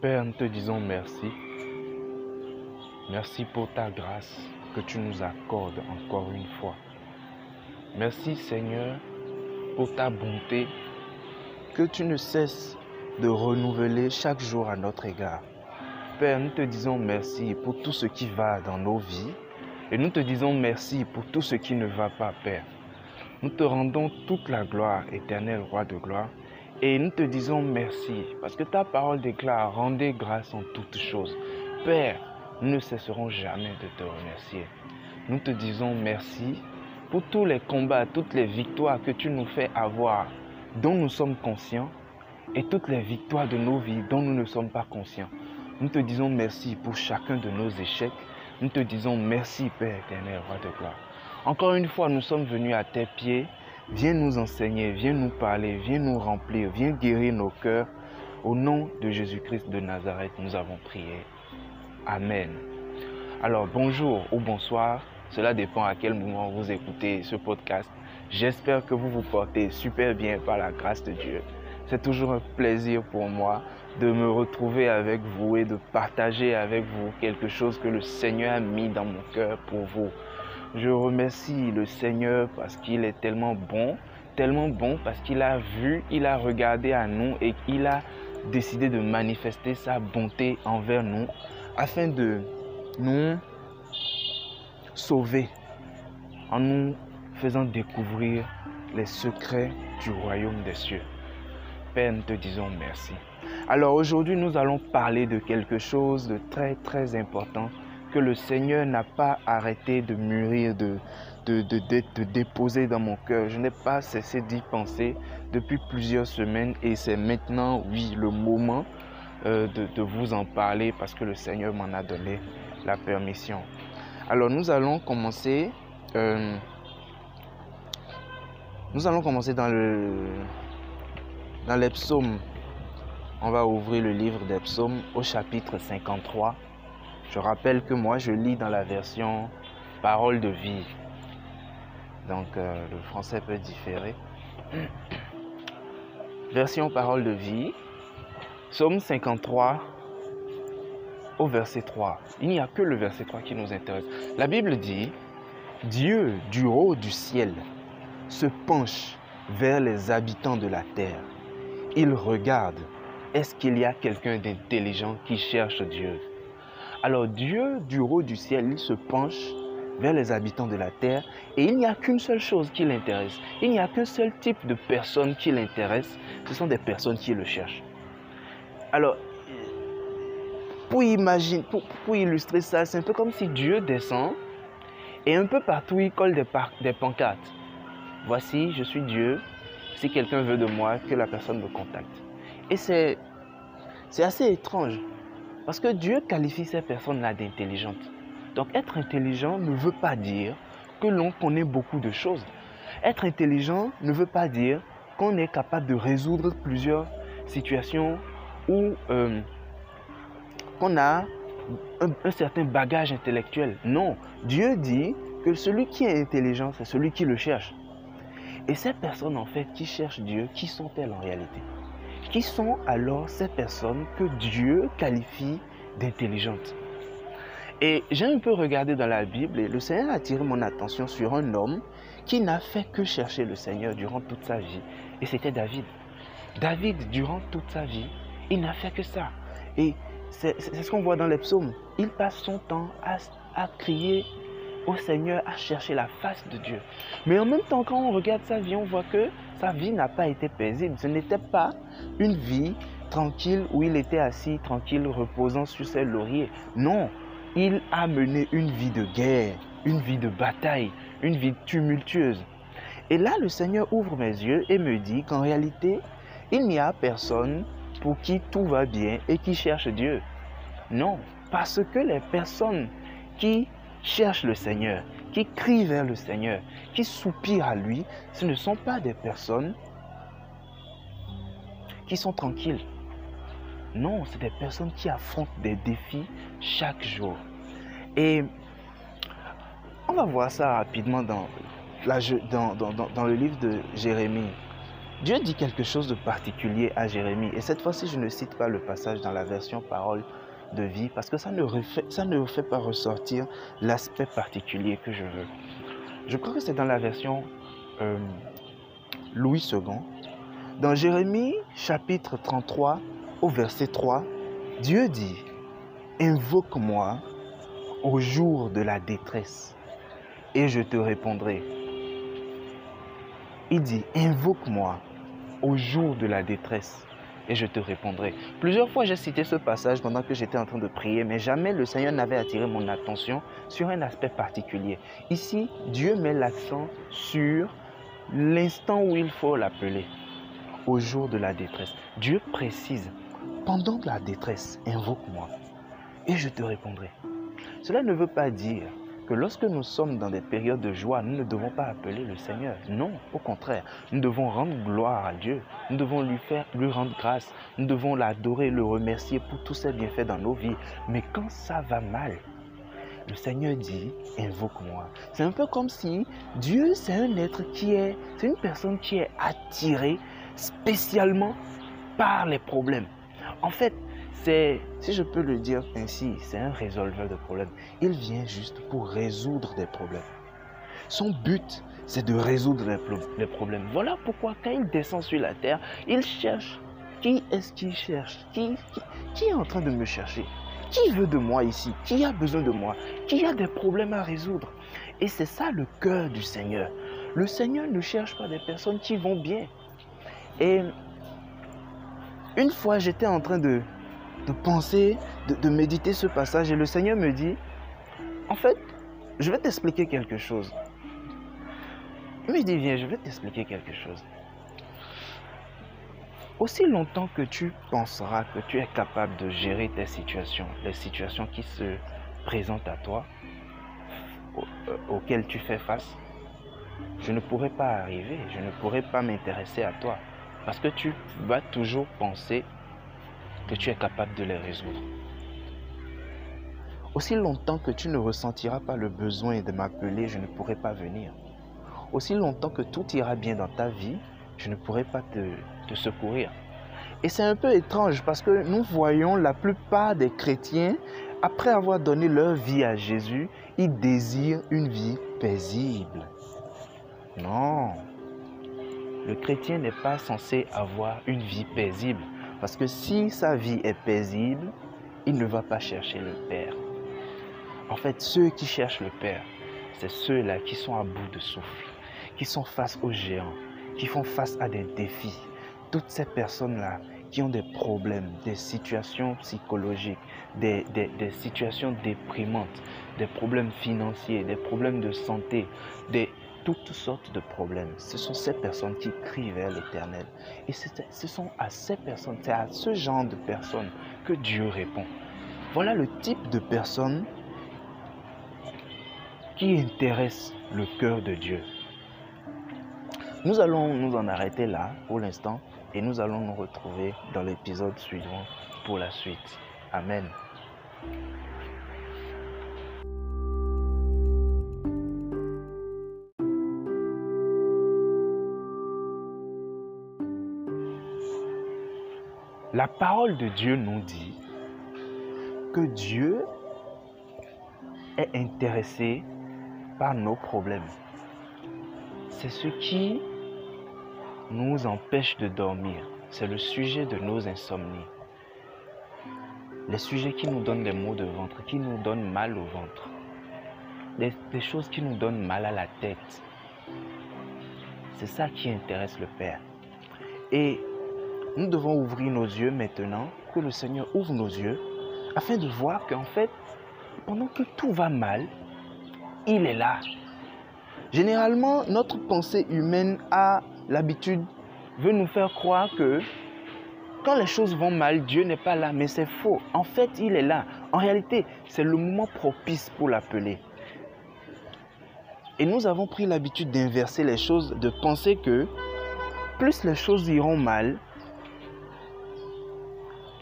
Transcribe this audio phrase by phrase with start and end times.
[0.00, 1.30] Père, nous te disons merci.
[3.10, 4.40] Merci pour ta grâce
[4.74, 6.74] que tu nous accordes encore une fois.
[7.98, 8.96] Merci Seigneur
[9.76, 10.66] pour ta bonté
[11.74, 12.78] que tu ne cesses
[13.20, 15.42] de renouveler chaque jour à notre égard.
[16.18, 19.34] Père, nous te disons merci pour tout ce qui va dans nos vies
[19.92, 22.64] et nous te disons merci pour tout ce qui ne va pas, Père.
[23.42, 26.30] Nous te rendons toute la gloire, éternel roi de gloire,
[26.82, 31.36] et nous te disons merci parce que ta parole déclare, rendez grâce en toutes choses.
[31.84, 32.18] Père,
[32.62, 34.66] nous ne cesserons jamais de te remercier.
[35.28, 36.58] Nous te disons merci
[37.10, 40.26] pour tous les combats, toutes les victoires que tu nous fais avoir,
[40.76, 41.90] dont nous sommes conscients,
[42.54, 45.28] et toutes les victoires de nos vies dont nous ne sommes pas conscients.
[45.80, 48.12] Nous te disons merci pour chacun de nos échecs.
[48.60, 50.96] Nous te disons merci, Père éternel, roi de gloire.
[51.44, 53.46] Encore une fois, nous sommes venus à tes pieds
[53.92, 57.88] Viens nous enseigner, viens nous parler, viens nous remplir, viens guérir nos cœurs.
[58.44, 61.26] Au nom de Jésus-Christ de Nazareth, nous avons prié.
[62.06, 62.50] Amen.
[63.42, 67.90] Alors bonjour ou bonsoir, cela dépend à quel moment vous écoutez ce podcast.
[68.30, 71.42] J'espère que vous vous portez super bien par la grâce de Dieu.
[71.88, 73.62] C'est toujours un plaisir pour moi
[73.98, 78.54] de me retrouver avec vous et de partager avec vous quelque chose que le Seigneur
[78.54, 80.10] a mis dans mon cœur pour vous.
[80.74, 83.96] Je remercie le Seigneur parce qu'il est tellement bon,
[84.36, 88.02] tellement bon parce qu'il a vu, il a regardé à nous et il a
[88.52, 91.26] décidé de manifester sa bonté envers nous
[91.76, 92.42] afin de
[93.00, 93.36] nous
[94.94, 95.48] sauver
[96.52, 96.94] en nous
[97.34, 98.44] faisant découvrir
[98.94, 101.02] les secrets du royaume des cieux.
[101.94, 103.12] Père, nous te disons merci.
[103.68, 107.70] Alors aujourd'hui, nous allons parler de quelque chose de très très important
[108.12, 110.98] que le Seigneur n'a pas arrêté de mûrir, de,
[111.46, 113.48] de, déposer dans mon cœur.
[113.48, 115.16] Je n'ai pas cessé d'y penser
[115.52, 118.84] depuis plusieurs semaines et c'est maintenant, oui, le moment
[119.46, 122.38] euh, de, vous en parler parce que le Seigneur m'en a donné
[122.84, 123.60] la permission.
[124.28, 125.70] Alors nous allons commencer.
[126.14, 126.56] Euh,
[128.94, 130.26] nous allons commencer dans le
[131.66, 132.38] dans les psaumes.
[133.42, 136.54] On va ouvrir le livre des psaumes au chapitre 53.
[137.30, 139.48] Je rappelle que moi, je lis dans la version
[140.02, 140.84] parole de vie.
[142.28, 144.14] Donc, euh, le français peut différer.
[146.52, 147.72] Version parole de vie.
[148.70, 149.80] Psaume 53
[151.38, 152.20] au verset 3.
[152.42, 154.04] Il n'y a que le verset 3 qui nous intéresse.
[154.36, 155.12] La Bible dit,
[155.84, 157.54] Dieu du haut du ciel
[158.28, 159.16] se penche
[159.50, 161.20] vers les habitants de la terre.
[161.94, 162.78] Il regarde,
[163.34, 166.20] est-ce qu'il y a quelqu'un d'intelligent qui cherche Dieu?
[167.02, 169.54] Alors Dieu, du haut du ciel, il se penche
[170.00, 171.24] vers les habitants de la terre
[171.56, 173.38] et il n'y a qu'une seule chose qui l'intéresse.
[173.62, 176.18] Il n'y a qu'un seul type de personnes qui l'intéresse.
[176.46, 177.82] Ce sont des personnes qui le cherchent.
[178.92, 179.16] Alors,
[180.90, 181.64] pour, imaginer,
[182.04, 184.32] pour, illustrer ça, c'est un peu comme si Dieu descend
[185.24, 186.44] et un peu partout il colle des,
[186.82, 187.52] des pancartes.
[188.26, 189.40] Voici, je suis Dieu.
[189.96, 192.08] Si quelqu'un veut de moi, que la personne me contacte.
[192.70, 193.16] Et c'est
[194.18, 194.98] assez étrange
[195.70, 198.10] parce que Dieu qualifie ces personnes-là d'intelligentes.
[198.56, 200.56] Donc être intelligent ne veut pas dire
[201.00, 202.44] que l'on connaît beaucoup de choses.
[203.04, 204.82] Être intelligent ne veut pas dire
[205.16, 207.06] qu'on est capable de résoudre plusieurs
[207.46, 208.18] situations
[208.68, 209.40] ou euh,
[210.80, 211.26] qu'on a
[212.00, 213.76] un, un, certain bagage intellectuel.
[213.84, 215.14] Non, Dieu dit
[215.44, 217.76] que celui qui est intelligent, c'est celui qui le cherche.
[218.66, 221.60] Et ces personnes, en fait, qui cherchent Dieu, qui sont-elles en réalité?
[222.30, 225.58] Qui sont alors ces personnes que Dieu qualifie
[225.98, 226.74] d'intelligentes
[227.80, 231.06] Et j'ai un peu regardé dans la Bible et le Seigneur a attiré mon attention
[231.08, 231.82] sur un homme
[232.26, 234.80] qui n'a fait que chercher le Seigneur durant toute sa vie.
[235.20, 235.84] Et c'était David.
[236.60, 238.06] David, durant toute sa vie,
[238.50, 239.30] il n'a fait que ça.
[239.76, 239.94] Et
[240.30, 241.72] c'est ce qu'on voit dans les psaumes.
[241.98, 243.16] Il passe son temps à,
[243.56, 244.24] à crier
[244.86, 246.80] au Seigneur à chercher la face de Dieu.
[247.26, 249.28] Mais en même temps, quand on regarde sa vie, on voit que
[249.60, 250.96] sa vie n'a pas été paisible.
[250.98, 251.70] Ce n'était pas
[252.18, 252.74] une vie
[253.10, 256.48] tranquille où il était assis tranquille, reposant sur ses lauriers.
[256.76, 257.10] Non,
[257.56, 259.54] il a mené une vie de guerre,
[259.84, 260.90] une vie de bataille,
[261.22, 262.44] une vie tumultueuse.
[263.10, 265.98] Et là, le Seigneur ouvre mes yeux et me dit qu'en réalité,
[266.52, 267.64] il n'y a personne
[268.00, 270.22] pour qui tout va bien et qui cherche Dieu.
[270.90, 271.18] Non,
[271.50, 272.88] parce que les personnes
[273.36, 273.68] qui
[274.02, 275.02] cherchent le Seigneur,
[275.32, 276.60] qui crient vers le Seigneur,
[276.94, 279.74] qui soupirent à lui, ce ne sont pas des personnes
[282.06, 282.80] qui sont tranquilles.
[283.94, 286.26] Non, c'est des personnes qui affrontent des défis
[286.60, 287.36] chaque jour.
[288.16, 288.44] Et
[290.08, 291.46] on va voir ça rapidement dans,
[292.50, 294.50] dans, dans, dans le livre de Jérémie.
[295.22, 297.50] Dieu dit quelque chose de particulier à Jérémie.
[297.54, 300.24] Et cette fois-ci, je ne cite pas le passage dans la version parole
[300.74, 303.46] de vie parce que ça ne, fait pas ressortir
[303.80, 305.46] l'aspect particulier que je veux.
[306.26, 307.42] Je crois que c'est dans la version
[308.00, 308.18] euh,
[309.34, 309.80] Louis II.
[310.80, 313.00] Dans Jérémie chapitre 33
[313.42, 314.24] au verset 3,
[314.80, 315.36] Dieu dit,
[316.20, 317.18] Invoque-moi
[318.02, 319.76] au jour de la détresse
[320.54, 321.62] et je te répondrai.
[323.70, 324.98] Il dit, Invoque-moi
[325.62, 327.06] au jour de la détresse
[327.50, 328.32] et je te répondrai.
[328.60, 331.72] Plusieurs fois, j'ai cité ce passage pendant que j'étais en train de prier, mais jamais
[331.72, 334.98] le Seigneur n'avait attiré mon attention sur un aspect particulier.
[335.30, 337.74] Ici, Dieu met l'accent sur
[338.32, 340.06] l'instant où il faut l'appeler,
[340.86, 341.92] au jour de la détresse.
[342.18, 343.10] Dieu précise,
[343.66, 345.48] pendant la détresse, invoque-moi
[346.28, 347.10] et je te répondrai.
[347.82, 348.86] Cela ne veut pas dire
[349.34, 352.76] lorsque nous sommes dans des périodes de joie, nous ne devons pas appeler le Seigneur.
[352.88, 355.62] Non, au contraire, nous devons rendre gloire à Dieu.
[355.90, 357.52] Nous devons lui faire, lui rendre grâce.
[357.78, 360.76] Nous devons l'adorer, le remercier pour tous ses bienfaits dans nos vies.
[361.08, 362.38] Mais quand ça va mal,
[363.28, 365.08] le Seigneur dit, invoque-moi.
[365.32, 369.18] C'est un peu comme si Dieu, c'est un être qui est, c'est une personne qui
[369.18, 370.18] est attirée
[370.56, 371.54] spécialement
[372.16, 373.06] par les problèmes.
[373.62, 373.94] En fait,
[374.42, 377.70] c'est, si je peux le dire ainsi, c'est un résolveur de problèmes.
[378.00, 380.22] Il vient juste pour résoudre des problèmes.
[381.08, 382.84] Son but, c'est de résoudre
[383.38, 383.88] les, problèmes.
[383.92, 386.80] Voilà pourquoi quand il descend sur la terre, il cherche.
[387.20, 388.38] Qui est-ce qu'il cherche?
[388.52, 388.76] Qui,
[389.34, 390.44] qui, est en train de me chercher?
[390.90, 391.92] Qui veut de moi ici?
[392.04, 392.96] Qui a besoin de moi?
[393.28, 394.72] Qui a des problèmes à résoudre?
[395.20, 396.90] Et c'est ça le cœur du Seigneur.
[397.34, 399.66] Le Seigneur ne cherche pas des personnes qui vont bien.
[400.60, 400.80] Et
[402.56, 403.82] une fois, j'étais en train de,
[404.50, 405.16] de penser,
[405.48, 406.70] de, méditer ce passage.
[406.70, 407.56] Et le Seigneur me dit,
[408.48, 408.76] en fait,
[409.38, 410.72] je vais t'expliquer quelque chose.
[412.48, 414.24] Il me dit, viens, je vais t'expliquer quelque chose.
[416.58, 421.46] Aussi longtemps que tu penseras que tu es capable de gérer tes situations, les situations
[421.46, 421.96] qui se
[422.44, 423.24] présentent à toi,
[424.58, 426.18] euh, auxquelles tu fais face,
[427.20, 430.18] je ne pourrai pas arriver, je ne pourrai pas m'intéresser à toi.
[430.66, 431.14] Parce que tu
[431.46, 432.62] vas toujours penser
[433.68, 435.00] que tu es capable de les résoudre.
[437.14, 440.92] Aussi longtemps que tu ne ressentiras pas le besoin de m'appeler, je ne pourrai pas
[440.92, 441.32] venir.
[442.12, 444.18] Aussi longtemps que tout ira bien dans ta vie,
[444.58, 445.40] je ne pourrai pas te,
[445.88, 446.50] te secourir.
[447.22, 450.96] Et c'est un peu étrange parce que nous voyons la plupart des chrétiens,
[451.42, 456.26] après avoir donné leur vie à Jésus, ils désirent une vie paisible.
[457.38, 457.92] Non,
[459.26, 462.22] le chrétien n'est pas censé avoir une vie paisible.
[462.60, 464.70] Parce que si sa vie est paisible,
[465.26, 466.74] il ne va pas chercher le Père.
[467.88, 469.42] En fait, ceux qui cherchent le Père,
[469.94, 471.86] c'est ceux-là qui sont à bout de souffle,
[472.36, 473.54] qui sont face aux géants,
[473.96, 475.38] qui font face à des défis.
[475.90, 480.18] Toutes ces personnes-là qui ont des problèmes, des situations psychologiques,
[480.56, 482.82] des, des, situations déprimantes,
[483.18, 485.66] des problèmes financiers, des problèmes de santé,
[486.10, 486.28] des,
[486.64, 487.92] toutes sortes de problèmes.
[487.98, 490.26] Ce sont ces personnes qui crient vers l'Éternel.
[490.68, 493.90] Et ce sont à ces personnes, c'est à ce genre de personnes
[494.24, 495.04] que Dieu répond.
[495.72, 497.24] Voilà le type de personnes
[499.56, 501.62] qui intéressent le cœur de Dieu.
[503.44, 505.60] Nous allons nous en arrêter là pour l'instant
[505.94, 508.44] et nous allons nous retrouver dans l'épisode suivant
[508.84, 509.58] pour la suite.
[509.92, 510.28] Amen.
[522.80, 524.32] La parole de Dieu nous dit
[525.74, 526.46] que Dieu
[528.16, 529.22] est intéressé
[529.98, 530.88] par nos problèmes.
[532.30, 533.20] C'est ce qui
[534.50, 536.08] nous empêche de dormir.
[536.30, 538.08] C'est le sujet de nos insomnies.
[539.90, 543.10] Les sujets qui nous donnent des maux de ventre, qui nous donnent mal au ventre.
[544.18, 546.42] Des, des choses qui nous donnent mal à la tête.
[548.14, 549.60] C'est ça qui intéresse le Père.
[550.50, 550.80] Et
[551.56, 554.78] nous devons ouvrir nos yeux maintenant, que le Seigneur ouvre nos yeux,
[555.36, 556.50] afin de voir qu'en fait,
[557.26, 558.46] pendant que tout va mal,
[559.46, 560.00] il est là.
[561.12, 564.44] Généralement, notre pensée humaine a l'habitude,
[564.98, 566.20] veut nous faire croire que
[567.24, 569.58] quand les choses vont mal, Dieu n'est pas là, mais c'est faux.
[569.74, 570.64] En fait, il est là.
[570.92, 573.58] En réalité, c'est le moment propice pour l'appeler.
[575.58, 578.66] Et nous avons pris l'habitude d'inverser les choses, de penser que
[579.58, 580.98] plus les choses iront mal,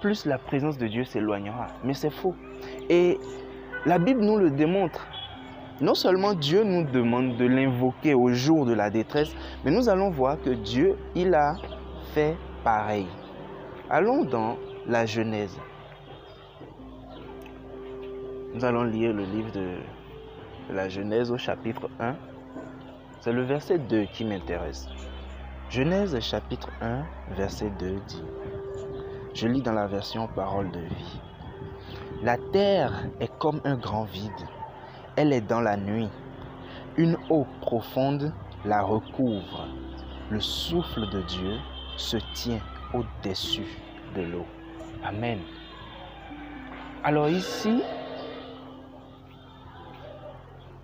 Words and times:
plus 0.01 0.27
la 0.27 0.39
présence 0.39 0.79
de 0.79 0.87
Dieu 0.87 1.05
s'éloignera. 1.05 1.69
Mais 1.85 1.95
c'est 1.95 2.11
faux. 2.11 2.35
Et 2.89 3.19
la 3.87 3.99
Bible 3.99 4.21
nous 4.21 4.37
le 4.37 4.51
démontre. 4.51 5.07
Non 5.81 5.95
seulement 5.95 6.35
Dieu 6.35 6.65
nous 6.65 6.85
demande 6.85 7.37
de 7.37 7.47
l'invoquer 7.47 8.15
au 8.15 8.33
jour 8.33 8.67
de 8.67 8.73
la 8.73 8.91
détresse, 8.91 9.33
mais 9.65 9.71
nous 9.71 9.89
allons 9.89 10.11
voir 10.11 10.41
que 10.41 10.51
Dieu, 10.51 10.97
il 11.15 11.35
a 11.35 11.55
fait 12.13 12.37
pareil. 12.65 13.07
Allons 13.89 14.25
dans 14.25 14.57
la 14.87 15.07
Genèse. 15.07 15.57
Nous 18.55 18.65
allons 18.65 18.83
lire 18.83 19.13
le 19.13 19.23
livre 19.25 19.53
de 19.53 19.77
la 20.75 20.89
Genèse 20.89 21.31
au 21.31 21.39
chapitre 21.39 21.89
1. 22.01 22.17
C'est 23.21 23.33
le 23.33 23.43
verset 23.43 23.79
2 23.79 24.07
qui 24.13 24.25
m'intéresse. 24.25 24.89
Genèse 25.71 26.19
chapitre 26.21 26.71
1, 26.81 27.05
verset 27.37 27.71
2 27.79 28.01
dit, 28.07 28.23
je 29.35 29.47
lis 29.47 29.63
dans 29.63 29.73
la 29.73 29.87
version 29.87 30.27
parole 30.29 30.71
de 30.71 30.81
vie, 30.81 31.21
La 32.23 32.37
terre 32.53 33.05
est 33.21 33.31
comme 33.39 33.61
un 33.65 33.77
grand 33.77 34.05
vide, 34.05 34.49
elle 35.17 35.33
est 35.33 35.41
dans 35.41 35.61
la 35.61 35.77
nuit, 35.77 36.09
une 36.97 37.17
eau 37.31 37.47
profonde 37.61 38.33
la 38.65 38.83
recouvre, 38.83 39.69
le 40.31 40.41
souffle 40.41 41.09
de 41.11 41.23
Dieu 41.23 41.59
se 41.97 42.17
tient 42.35 42.61
au-dessus 42.93 43.79
de 44.15 44.23
l'eau. 44.23 44.47
Amen. 45.05 45.39
Alors 47.05 47.29
ici, 47.29 47.83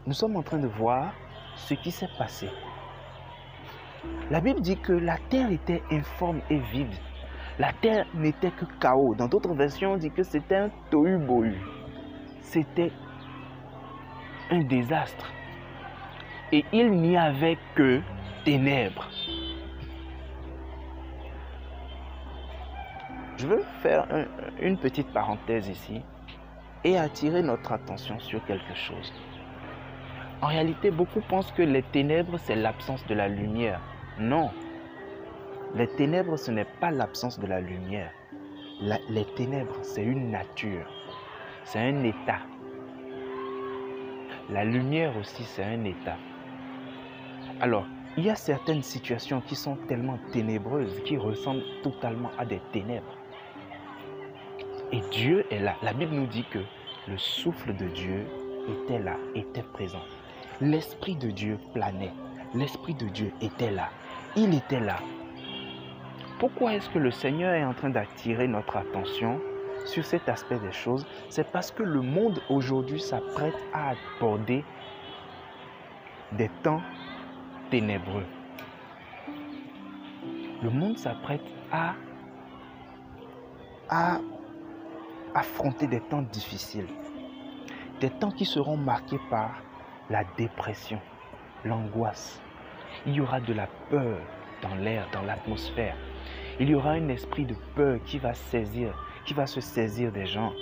nous 0.07 0.13
sommes 0.13 0.37
en 0.37 0.43
train 0.43 0.59
de 0.59 0.69
voir 0.69 1.13
ce 1.57 1.75
qui 1.75 1.91
s'est 1.91 2.11
passé. 2.17 2.49
La 4.31 4.41
Bible 4.41 4.61
dit 4.61 4.77
que 4.77 4.93
la 4.93 5.19
terre 5.31 5.51
était 5.51 5.83
informe 5.91 6.41
et 6.51 6.59
vide. 6.59 6.95
La 7.59 7.73
terre 7.73 8.07
n'était 8.15 8.51
que 8.51 8.65
chaos. 8.81 9.15
Dans 9.15 9.29
d'autres 9.29 9.55
versions, 9.55 9.93
on 9.93 9.97
dit 9.97 10.11
que 10.11 10.25
c'était 10.25 10.57
un 10.57 10.71
tohu-bohu. 10.91 11.55
C'était 12.41 12.91
un 14.51 14.61
désastre. 14.61 15.33
Et 16.53 16.65
il 16.73 16.91
n'y 16.91 17.17
avait 17.17 17.59
que 17.75 18.01
ténèbres. 18.45 19.09
Je 23.37 23.47
veux 23.47 23.65
faire 23.83 24.07
une 24.61 24.79
petite 24.79 25.13
parenthèse 25.13 25.69
ici 25.69 26.03
et 26.85 26.99
attirer 26.99 27.43
notre 27.43 27.73
attention 27.73 28.19
sur 28.21 28.45
quelque 28.45 28.75
chose. 28.75 29.13
En 30.43 30.49
réalité, 30.49 30.91
beaucoup 30.91 31.21
pensent 31.21 31.53
que 31.53 31.63
les 31.63 31.83
ténèbres, 31.83 32.37
c'est 32.39 32.55
l'absence 32.55 33.07
de 33.07 33.15
la 33.15 33.29
lumière. 33.29 33.81
Non. 34.19 34.51
Les 35.77 35.89
ténèbres, 35.89 36.37
ce 36.37 36.53
n'est 36.53 36.69
pas 36.81 36.93
l'absence 36.93 37.41
de 37.41 37.49
la 37.49 37.61
lumière. 37.61 38.13
les 38.81 39.25
ténèbres, 39.35 39.77
c'est 39.83 40.05
une 40.05 40.31
nature. 40.31 40.87
C'est 41.65 41.81
un 41.81 42.05
état. 42.05 42.39
La 44.51 44.65
lumière 44.65 45.17
aussi, 45.17 45.43
c'est 45.43 45.65
un 45.65 45.85
état. 45.85 46.17
Alors, 47.61 47.87
il 48.17 48.25
y 48.25 48.31
a 48.31 48.37
certaines 48.37 48.85
situations 48.85 49.41
qui 49.41 49.57
sont 49.57 49.77
tellement 49.89 50.19
ténébreuses, 50.31 51.03
qui 51.05 51.17
ressemblent 51.17 51.65
totalement 51.83 52.31
à 52.39 52.45
des 52.45 52.61
ténèbres. 52.73 53.19
Et 54.93 55.01
Dieu 55.11 55.45
est 55.51 55.59
là. 55.59 55.75
La 55.83 55.93
Bible 55.93 56.15
nous 56.15 56.29
dit 56.29 56.45
que 56.53 56.61
le 57.09 57.19
souffle 57.19 57.75
de 57.75 57.87
Dieu 57.87 58.27
était 58.69 59.01
là, 59.01 59.17
était 59.35 59.65
présent. 59.73 60.03
L'Esprit 60.61 61.17
de 61.17 61.33
Dieu 61.33 61.59
planait. 61.73 62.13
L'Esprit 62.55 62.95
de 62.95 63.07
Dieu 63.07 63.33
était 63.41 63.73
là. 63.73 63.91
Il 64.37 64.55
était 64.55 64.79
là. 64.79 64.99
Pourquoi 66.39 66.75
est-ce 66.75 66.91
que 66.91 66.99
le 66.99 67.13
Seigneur 67.13 67.55
est 67.55 67.65
en 67.65 67.75
train 67.75 67.91
d'attirer 67.91 68.49
notre 68.49 68.77
attention 68.77 69.41
sur 69.85 70.05
cet 70.05 70.29
aspect 70.29 70.59
des 70.59 70.73
choses? 70.73 71.07
C'est 71.29 71.51
parce 71.53 71.71
que 71.71 71.85
le 71.85 72.01
monde 72.01 72.43
aujourd'hui 72.51 73.01
s'apprête 73.01 73.55
à 73.73 73.93
aborder 74.19 74.65
des 76.33 76.49
temps 76.63 76.83
ténébreux. 77.71 78.25
Le 80.63 80.71
monde 80.71 80.99
s'apprête 80.99 81.45
à, 81.71 81.95
affronter 85.35 85.87
des 85.87 86.01
temps 86.01 86.23
difficiles. 86.23 86.89
Des 88.01 88.11
temps 88.11 88.31
qui 88.31 88.45
seront 88.45 88.77
marqués 88.77 89.21
par 89.31 89.63
la 90.11 90.25
dépression, 90.37 91.01
l'angoisse. 91.65 92.41
Il 93.07 93.15
y 93.15 93.21
aura 93.21 93.41
de 93.41 93.53
la 93.53 93.69
peur 93.89 94.19
dans 94.63 94.75
l'air, 94.77 95.07
dans 95.13 95.23
l'atmosphère. 95.23 95.97
Il 96.61 96.71
y 96.71 96.75
aura 96.75 96.93
un 96.93 97.09
esprit 97.09 97.45
de 97.45 97.57
peur 97.75 97.99
qui 98.05 98.19
va 98.19 98.33
saisir, 98.33 98.95
qui 99.25 99.35
va 99.35 99.47
se 99.47 99.61
saisir 99.61 100.13
des 100.13 100.27
gens. 100.27 100.53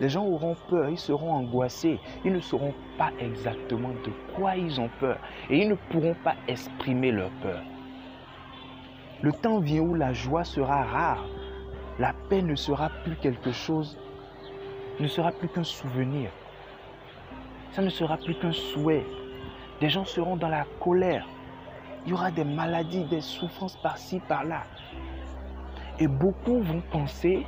Les 0.00 0.08
gens 0.08 0.24
auront 0.24 0.56
peur, 0.70 0.88
ils 0.88 0.98
seront 0.98 1.32
angoissés, 1.32 2.00
ils 2.24 2.32
ne 2.32 2.40
sauront 2.40 2.74
pas 2.96 3.10
exactement 3.18 3.90
de 3.90 4.12
quoi 4.34 4.56
ils 4.56 4.80
ont 4.80 4.88
peur 4.98 5.18
et 5.50 5.58
ils 5.58 5.68
ne 5.68 5.74
pourront 5.74 6.16
pas 6.24 6.34
exprimer 6.48 7.12
leur 7.12 7.30
peur. 7.42 7.62
Le 9.20 9.32
temps 9.32 9.60
vient 9.60 9.82
où 9.82 9.94
la 9.94 10.12
joie 10.12 10.44
sera 10.44 10.84
rare, 10.84 11.24
la 11.98 12.14
paix 12.30 12.42
ne 12.42 12.54
sera 12.54 12.90
plus 13.04 13.16
quelque 13.16 13.52
chose, 13.52 13.98
ne 14.98 15.06
sera 15.06 15.32
plus 15.32 15.48
qu'un 15.48 15.64
souvenir. 15.64 16.30
Ça 17.72 17.82
ne 17.82 17.90
sera 17.90 18.16
plus 18.16 18.34
qu'un 18.34 18.52
souhait. 18.52 19.04
Des 19.80 19.90
gens 19.90 20.04
seront 20.04 20.36
dans 20.36 20.48
la 20.48 20.64
colère. 20.80 21.26
Il 22.04 22.10
y 22.10 22.14
aura 22.14 22.30
des 22.30 22.44
maladies, 22.44 23.04
des 23.04 23.20
souffrances 23.20 23.76
par-ci, 23.76 24.20
par-là. 24.28 24.64
Et 26.02 26.08
beaucoup 26.08 26.60
vont 26.62 26.82
penser 26.90 27.46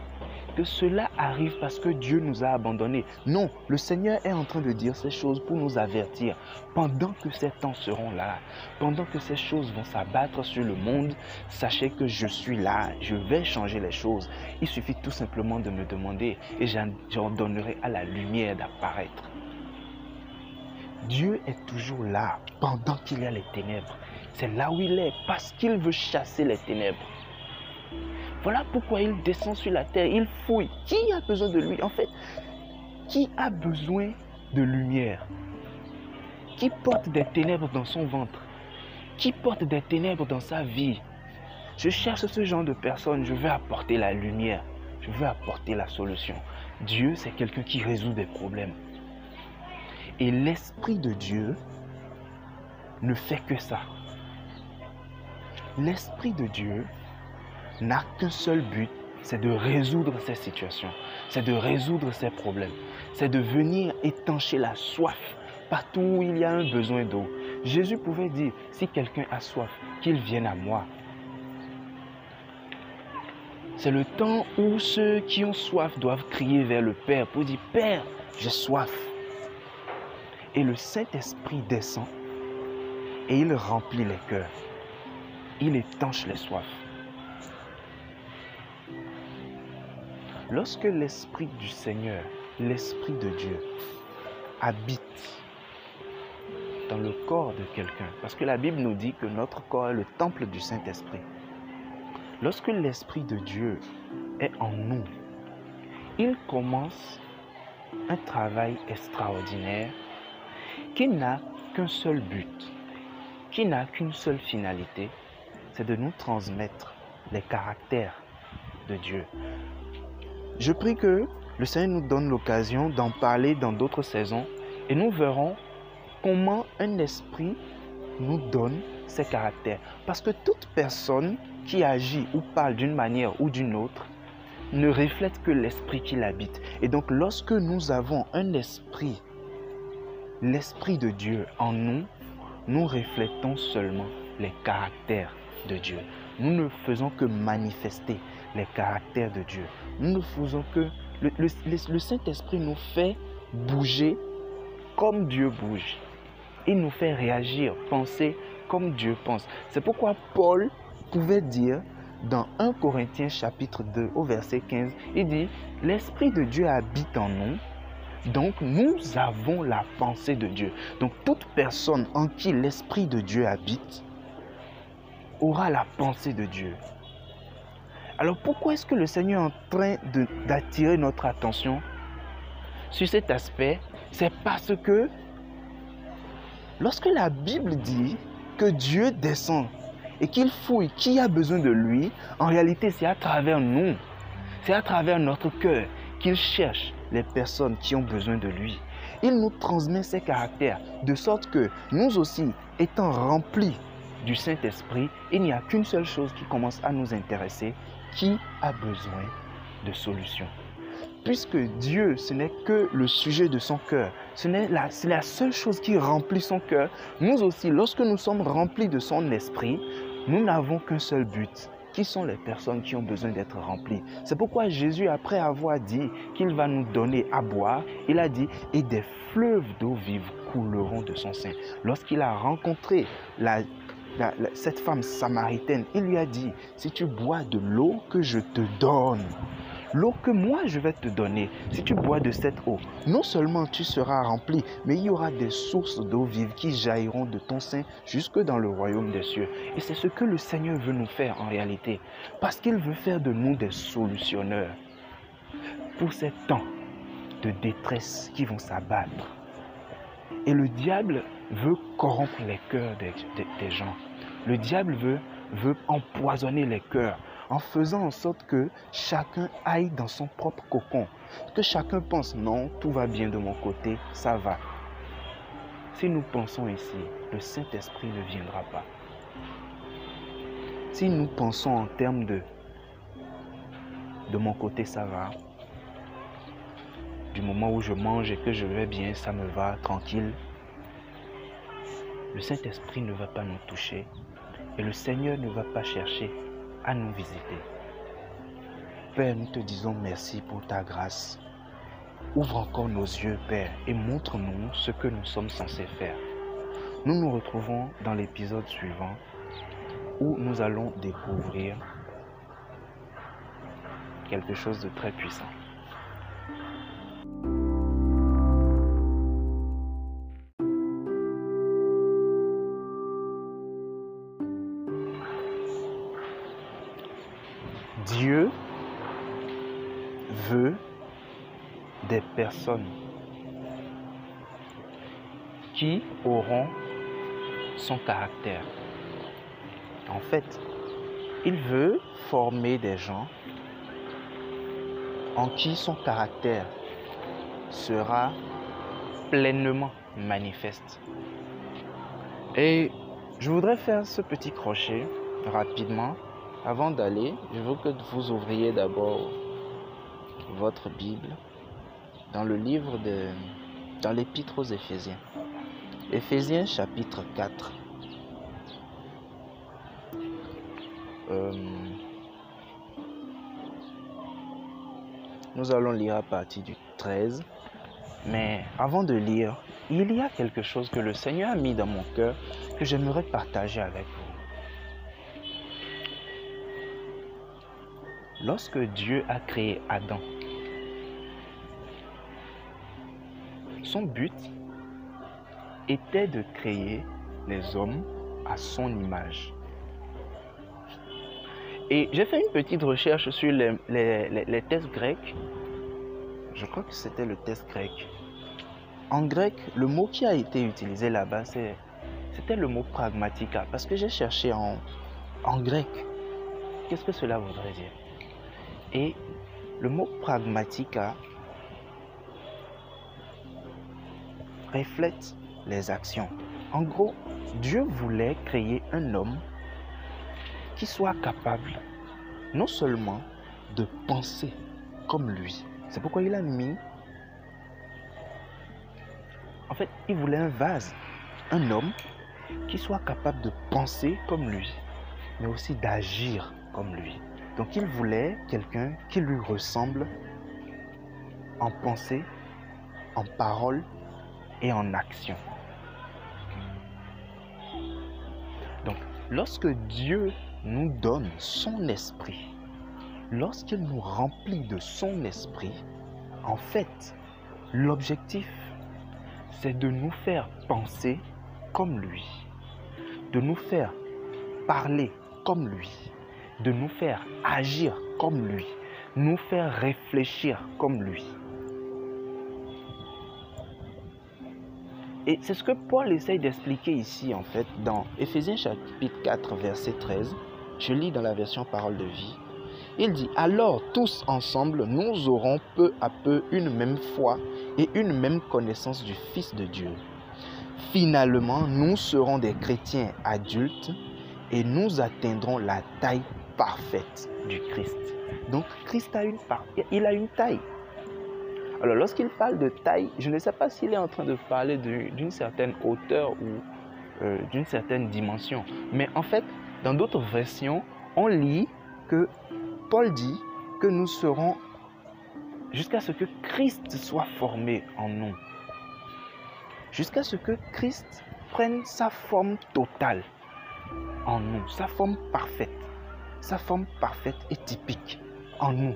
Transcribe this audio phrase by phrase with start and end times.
[0.54, 3.04] que cela arrive parce que Dieu nous a abandonnés.
[3.26, 6.37] Non, le Seigneur est en train de dire ces choses pour nous avertir.
[6.73, 8.38] Pendant que ces temps seront là,
[8.78, 11.16] pendant que ces choses vont s'abattre sur le monde,
[11.49, 14.30] sachez que je suis là, je vais changer les choses.
[14.62, 19.25] Il suffit tout simplement de me demander et j'en donnerai à la lumière d'apparaître.
[21.08, 23.99] Dieu est toujours là pendant qu'il y a les ténèbres.
[24.34, 27.04] C'est là où il est parce qu'il veut chasser les ténèbres.
[28.44, 30.68] Voilà pourquoi il descend sur la terre, il fouille.
[30.84, 32.08] Qui a besoin de lui En fait,
[33.08, 34.12] qui a besoin
[34.52, 35.26] de lumière?
[36.58, 38.38] Qui porte des ténèbres dans son ventre?
[39.16, 41.00] Qui porte des ténèbres dans sa vie?
[41.78, 44.62] Je cherche ce genre de personnes, je veux apporter la lumière,
[45.00, 46.34] je veux apporter la solution.
[46.82, 48.74] Dieu, c'est quelqu'un qui résout des problèmes.
[50.20, 51.56] Et l'Esprit de Dieu
[53.00, 53.80] ne fait que ça.
[55.78, 56.84] L'Esprit de Dieu
[57.81, 58.88] n'a qu'un seul but,
[59.23, 60.90] c'est de résoudre ces situations,
[61.28, 62.73] c'est de résoudre ces problèmes,
[63.14, 65.37] c'est de venir étancher la soif
[65.71, 67.26] partout où il y a un besoin d'eau.
[67.64, 69.71] Jésus pouvait dire, si quelqu'un a soif,
[70.02, 70.85] qu'il vienne à moi.
[73.76, 77.59] C'est le temps où ceux qui ont soif doivent crier vers le Père pour dire,
[77.73, 78.04] Père,
[78.38, 78.93] j'ai soif.
[80.54, 82.07] Et le Saint-Esprit descend
[83.28, 84.50] et il remplit les cœurs.
[85.61, 86.84] Il étanche les soifs.
[90.54, 92.23] Lorsque l'Esprit du Seigneur,
[92.61, 93.58] l'Esprit de Dieu,
[94.61, 95.42] habite
[96.88, 99.94] dans le corps de quelqu'un, parce que la Bible nous dit que notre corps est
[99.94, 101.18] le temple du Saint-Esprit,
[102.40, 103.80] lorsque l'Esprit de Dieu
[104.38, 105.02] est en nous,
[106.20, 107.18] il commence
[108.08, 109.90] un travail extraordinaire
[110.94, 111.40] qui n'a
[111.75, 112.73] qu'un seul but,
[113.50, 115.11] qui n'a qu'une seule finalité,
[115.73, 116.94] c'est de nous transmettre
[117.32, 118.23] les caractères
[118.88, 119.25] de Dieu,
[120.58, 121.26] je prie que
[121.58, 124.46] le Seigneur nous donne l'occasion d'en parler dans d'autres saisons
[124.88, 125.56] et nous verrons
[126.23, 127.56] comment un esprit
[128.20, 129.80] nous donne ses caractères.
[130.06, 134.06] Parce que toute personne qui agit ou parle d'une manière ou d'une autre
[134.73, 136.61] ne reflète que l'esprit qui l'habite.
[136.82, 139.23] Et donc lorsque nous avons un esprit,
[140.42, 142.04] l'esprit de Dieu en nous,
[142.66, 144.06] nous reflétons seulement
[144.40, 145.34] les caractères
[145.68, 145.99] de Dieu.
[146.38, 148.19] Nous ne faisons que manifester
[148.55, 149.64] les caractères de Dieu.
[150.00, 150.88] Nous ne faisons que...
[151.23, 153.17] Le, le Saint-Esprit nous fait
[153.53, 154.17] bouger
[154.97, 155.97] comme Dieu bouge.
[156.67, 158.37] Il nous fait réagir, penser
[158.69, 159.47] comme Dieu pense.
[159.69, 160.71] C'est pourquoi Paul
[161.12, 161.83] pouvait dire
[162.29, 165.49] dans 1 Corinthiens chapitre 2 au verset 15, il dit,
[165.83, 167.57] l'Esprit de Dieu habite en nous,
[168.33, 170.73] donc nous avons la pensée de Dieu.
[171.00, 174.03] Donc toute personne en qui l'Esprit de Dieu habite
[175.41, 176.75] aura la pensée de Dieu.
[178.19, 179.97] Alors pourquoi est-ce que le Seigneur est en train
[180.47, 181.81] d'attirer notre attention
[182.91, 183.81] sur cet aspect?
[184.12, 185.09] C'est parce que
[186.79, 188.17] lorsque la Bible dit
[188.57, 189.67] que Dieu descend
[190.21, 193.97] et qu'il fouille qui a besoin de lui, en réalité c'est à travers nous,
[194.62, 195.87] c'est à travers notre cœur
[196.21, 198.81] qu'il cherche les personnes qui ont besoin de lui.
[199.23, 203.76] Il nous transmet ses caractères de sorte que nous aussi, étant remplis
[204.25, 207.75] du Saint-Esprit, il n'y a qu'une seule chose qui commence à nous intéresser,
[208.16, 209.25] qui a besoin
[209.87, 210.47] de solutions.
[211.25, 215.81] Puisque Dieu, ce n'est que le sujet de son cœur, c'est la, la seule chose
[215.81, 216.90] qui remplit son cœur,
[217.21, 219.81] nous aussi, lorsque nous sommes remplis de son esprit,
[220.28, 224.02] nous n'avons qu'un seul but, qui sont les personnes qui ont besoin d'être remplies?
[224.25, 228.49] C'est pourquoi Jésus, après avoir dit qu'il va nous donner à boire, il a dit,
[228.73, 231.52] et des fleuves d'eau vive couleront de son sein.
[231.85, 233.07] Lorsqu'il a rencontré
[234.54, 238.61] cette femme samaritaine, il lui a dit, si tu bois de l'eau que je te
[238.78, 239.25] donne,
[239.92, 243.66] l'eau que moi je vais te donner, si tu bois de cette eau, non seulement
[243.66, 247.61] tu seras rempli, mais il y aura des sources d'eau vive qui jailliront de ton
[247.61, 249.49] sein jusque dans le royaume des cieux.
[249.76, 252.00] Et c'est ce que le Seigneur veut nous faire en réalité,
[252.40, 254.74] parce qu'il veut faire de nous des solutionneurs
[255.98, 256.64] pour ces temps
[257.42, 259.43] de détresse qui vont s'abattre.
[260.46, 263.94] Et le diable veut corrompre les cœurs des, gens.
[264.46, 265.18] Le diable veut,
[265.52, 267.18] veut empoisonner les cœurs
[267.50, 271.06] en faisant en sorte que chacun aille dans son propre cocon.
[271.54, 274.58] Que chacun pense, non, tout va bien de mon côté, ça va.
[275.94, 276.96] Si nous pensons ici,
[277.32, 278.84] le Saint-Esprit ne viendra pas.
[280.92, 282.42] Si nous pensons en termes de
[284.30, 285.30] de mon côté, ça va.
[287.35, 290.33] Du moment où je mange et que je vais bien, ça me va, tranquille.
[292.33, 294.07] Le Saint-Esprit ne va pas nous toucher
[294.79, 296.31] et le Seigneur ne va pas chercher
[296.85, 297.59] à nous visiter.
[299.16, 301.40] Père, nous te disons merci pour ta grâce.
[302.37, 306.16] Ouvre encore nos yeux, Père, et montre-nous ce que nous sommes censés faire.
[307.05, 309.16] Nous nous retrouvons dans l'épisode suivant
[310.20, 311.77] où nous allons découvrir
[314.31, 315.51] quelque chose de très puissant.
[335.74, 336.66] Qui auront
[337.77, 338.62] son caractère.
[340.09, 340.61] En fait,
[341.44, 342.00] il veut
[342.31, 343.27] former des gens
[345.37, 346.66] en qui son caractère
[347.70, 348.33] sera
[349.31, 351.00] pleinement manifeste.
[352.57, 352.92] Et
[353.40, 355.07] je voudrais faire ce petit crochet
[355.46, 356.14] rapidement
[356.64, 359.31] avant d'aller, je veux que vous ouvriez d'abord
[360.57, 361.37] votre Bible
[362.35, 363.29] dans le livre de
[364.03, 365.18] dans l'épître aux Éphésiens.
[366.12, 367.73] Éphésiens chapitre 4.
[371.31, 371.53] Euh,
[375.55, 377.42] nous allons lire à partir du 13.
[378.27, 379.57] Mais avant de lire,
[379.90, 382.35] il y a quelque chose que le Seigneur a mis dans mon cœur
[382.79, 384.35] que j'aimerais partager avec vous.
[388.42, 390.20] Lorsque Dieu a créé Adam,
[393.94, 394.33] son but
[395.88, 397.04] était de créer
[397.46, 398.02] les hommes
[398.44, 399.54] à son image.
[401.90, 405.37] Et j'ai fait une petite recherche sur les, tests grecs.
[406.57, 407.92] Je crois que c'était le test grec.
[409.11, 413.64] En grec, le mot qui a été utilisé là-bas, c'était le mot pragmatica.
[413.70, 415.92] Parce que j'ai cherché en, grec.
[416.88, 417.94] Qu'est-ce que cela voudrait dire?
[418.92, 419.14] Et
[419.78, 421.14] le mot pragmatica
[424.74, 425.34] reflète
[425.66, 426.28] les actions.
[426.72, 427.14] En gros,
[427.62, 429.38] Dieu voulait créer un homme
[430.76, 431.80] qui soit capable
[432.52, 433.20] non seulement
[433.76, 434.52] de penser
[435.08, 435.64] comme lui.
[435.88, 436.76] C'est pourquoi il a mis...
[439.70, 440.94] En fait, il voulait un vase,
[441.50, 441.92] un homme
[442.68, 444.72] qui soit capable de penser comme lui,
[445.40, 447.20] mais aussi d'agir comme lui.
[447.56, 450.06] Donc il voulait quelqu'un qui lui ressemble
[451.60, 452.24] en pensée,
[453.14, 453.84] en parole
[454.72, 455.37] en action.
[458.85, 458.96] Donc
[459.31, 460.33] lorsque Dieu
[460.64, 462.55] nous donne son esprit,
[463.31, 465.85] lorsqu'il nous remplit de son esprit,
[466.44, 467.14] en fait,
[467.72, 468.48] l'objectif,
[469.50, 471.18] c'est de nous faire penser
[471.72, 472.24] comme lui,
[473.33, 473.92] de nous faire
[474.66, 475.11] parler
[475.44, 475.90] comme lui,
[476.61, 478.66] de nous faire agir comme lui,
[479.16, 481.24] nous faire réfléchir comme lui.
[485.26, 489.92] Et c'est ce que Paul essaye d'expliquer ici, en fait, dans Éphésiens chapitre 4, verset
[489.92, 490.37] 13.
[490.78, 492.37] Je lis dans la version Parole de vie.
[492.98, 497.38] Il dit, alors tous ensemble, nous aurons peu à peu une même foi
[497.78, 499.90] et une même connaissance du Fils de Dieu.
[500.92, 503.92] Finalement, nous serons des chrétiens adultes
[504.52, 506.22] et nous atteindrons la taille
[506.58, 507.96] parfaite du Christ.
[508.52, 509.38] Donc Christ a une,
[509.90, 510.60] il a une taille.
[511.85, 514.79] Alors lorsqu'il parle de taille, je ne sais pas s'il est en train de parler
[514.79, 516.62] d'une certaine hauteur ou
[517.20, 518.64] euh, d'une certaine dimension.
[518.90, 519.44] Mais en fait,
[519.83, 520.83] dans d'autres versions,
[521.14, 521.68] on lit
[522.09, 522.27] que
[522.88, 523.38] Paul dit
[523.83, 524.57] que nous serons
[525.73, 528.35] jusqu'à ce que Christ soit formé en nous.
[529.92, 533.23] Jusqu'à ce que Christ prenne sa forme totale
[534.25, 535.68] en nous, sa forme parfaite,
[536.40, 538.18] sa forme parfaite et typique
[538.59, 538.94] en nous.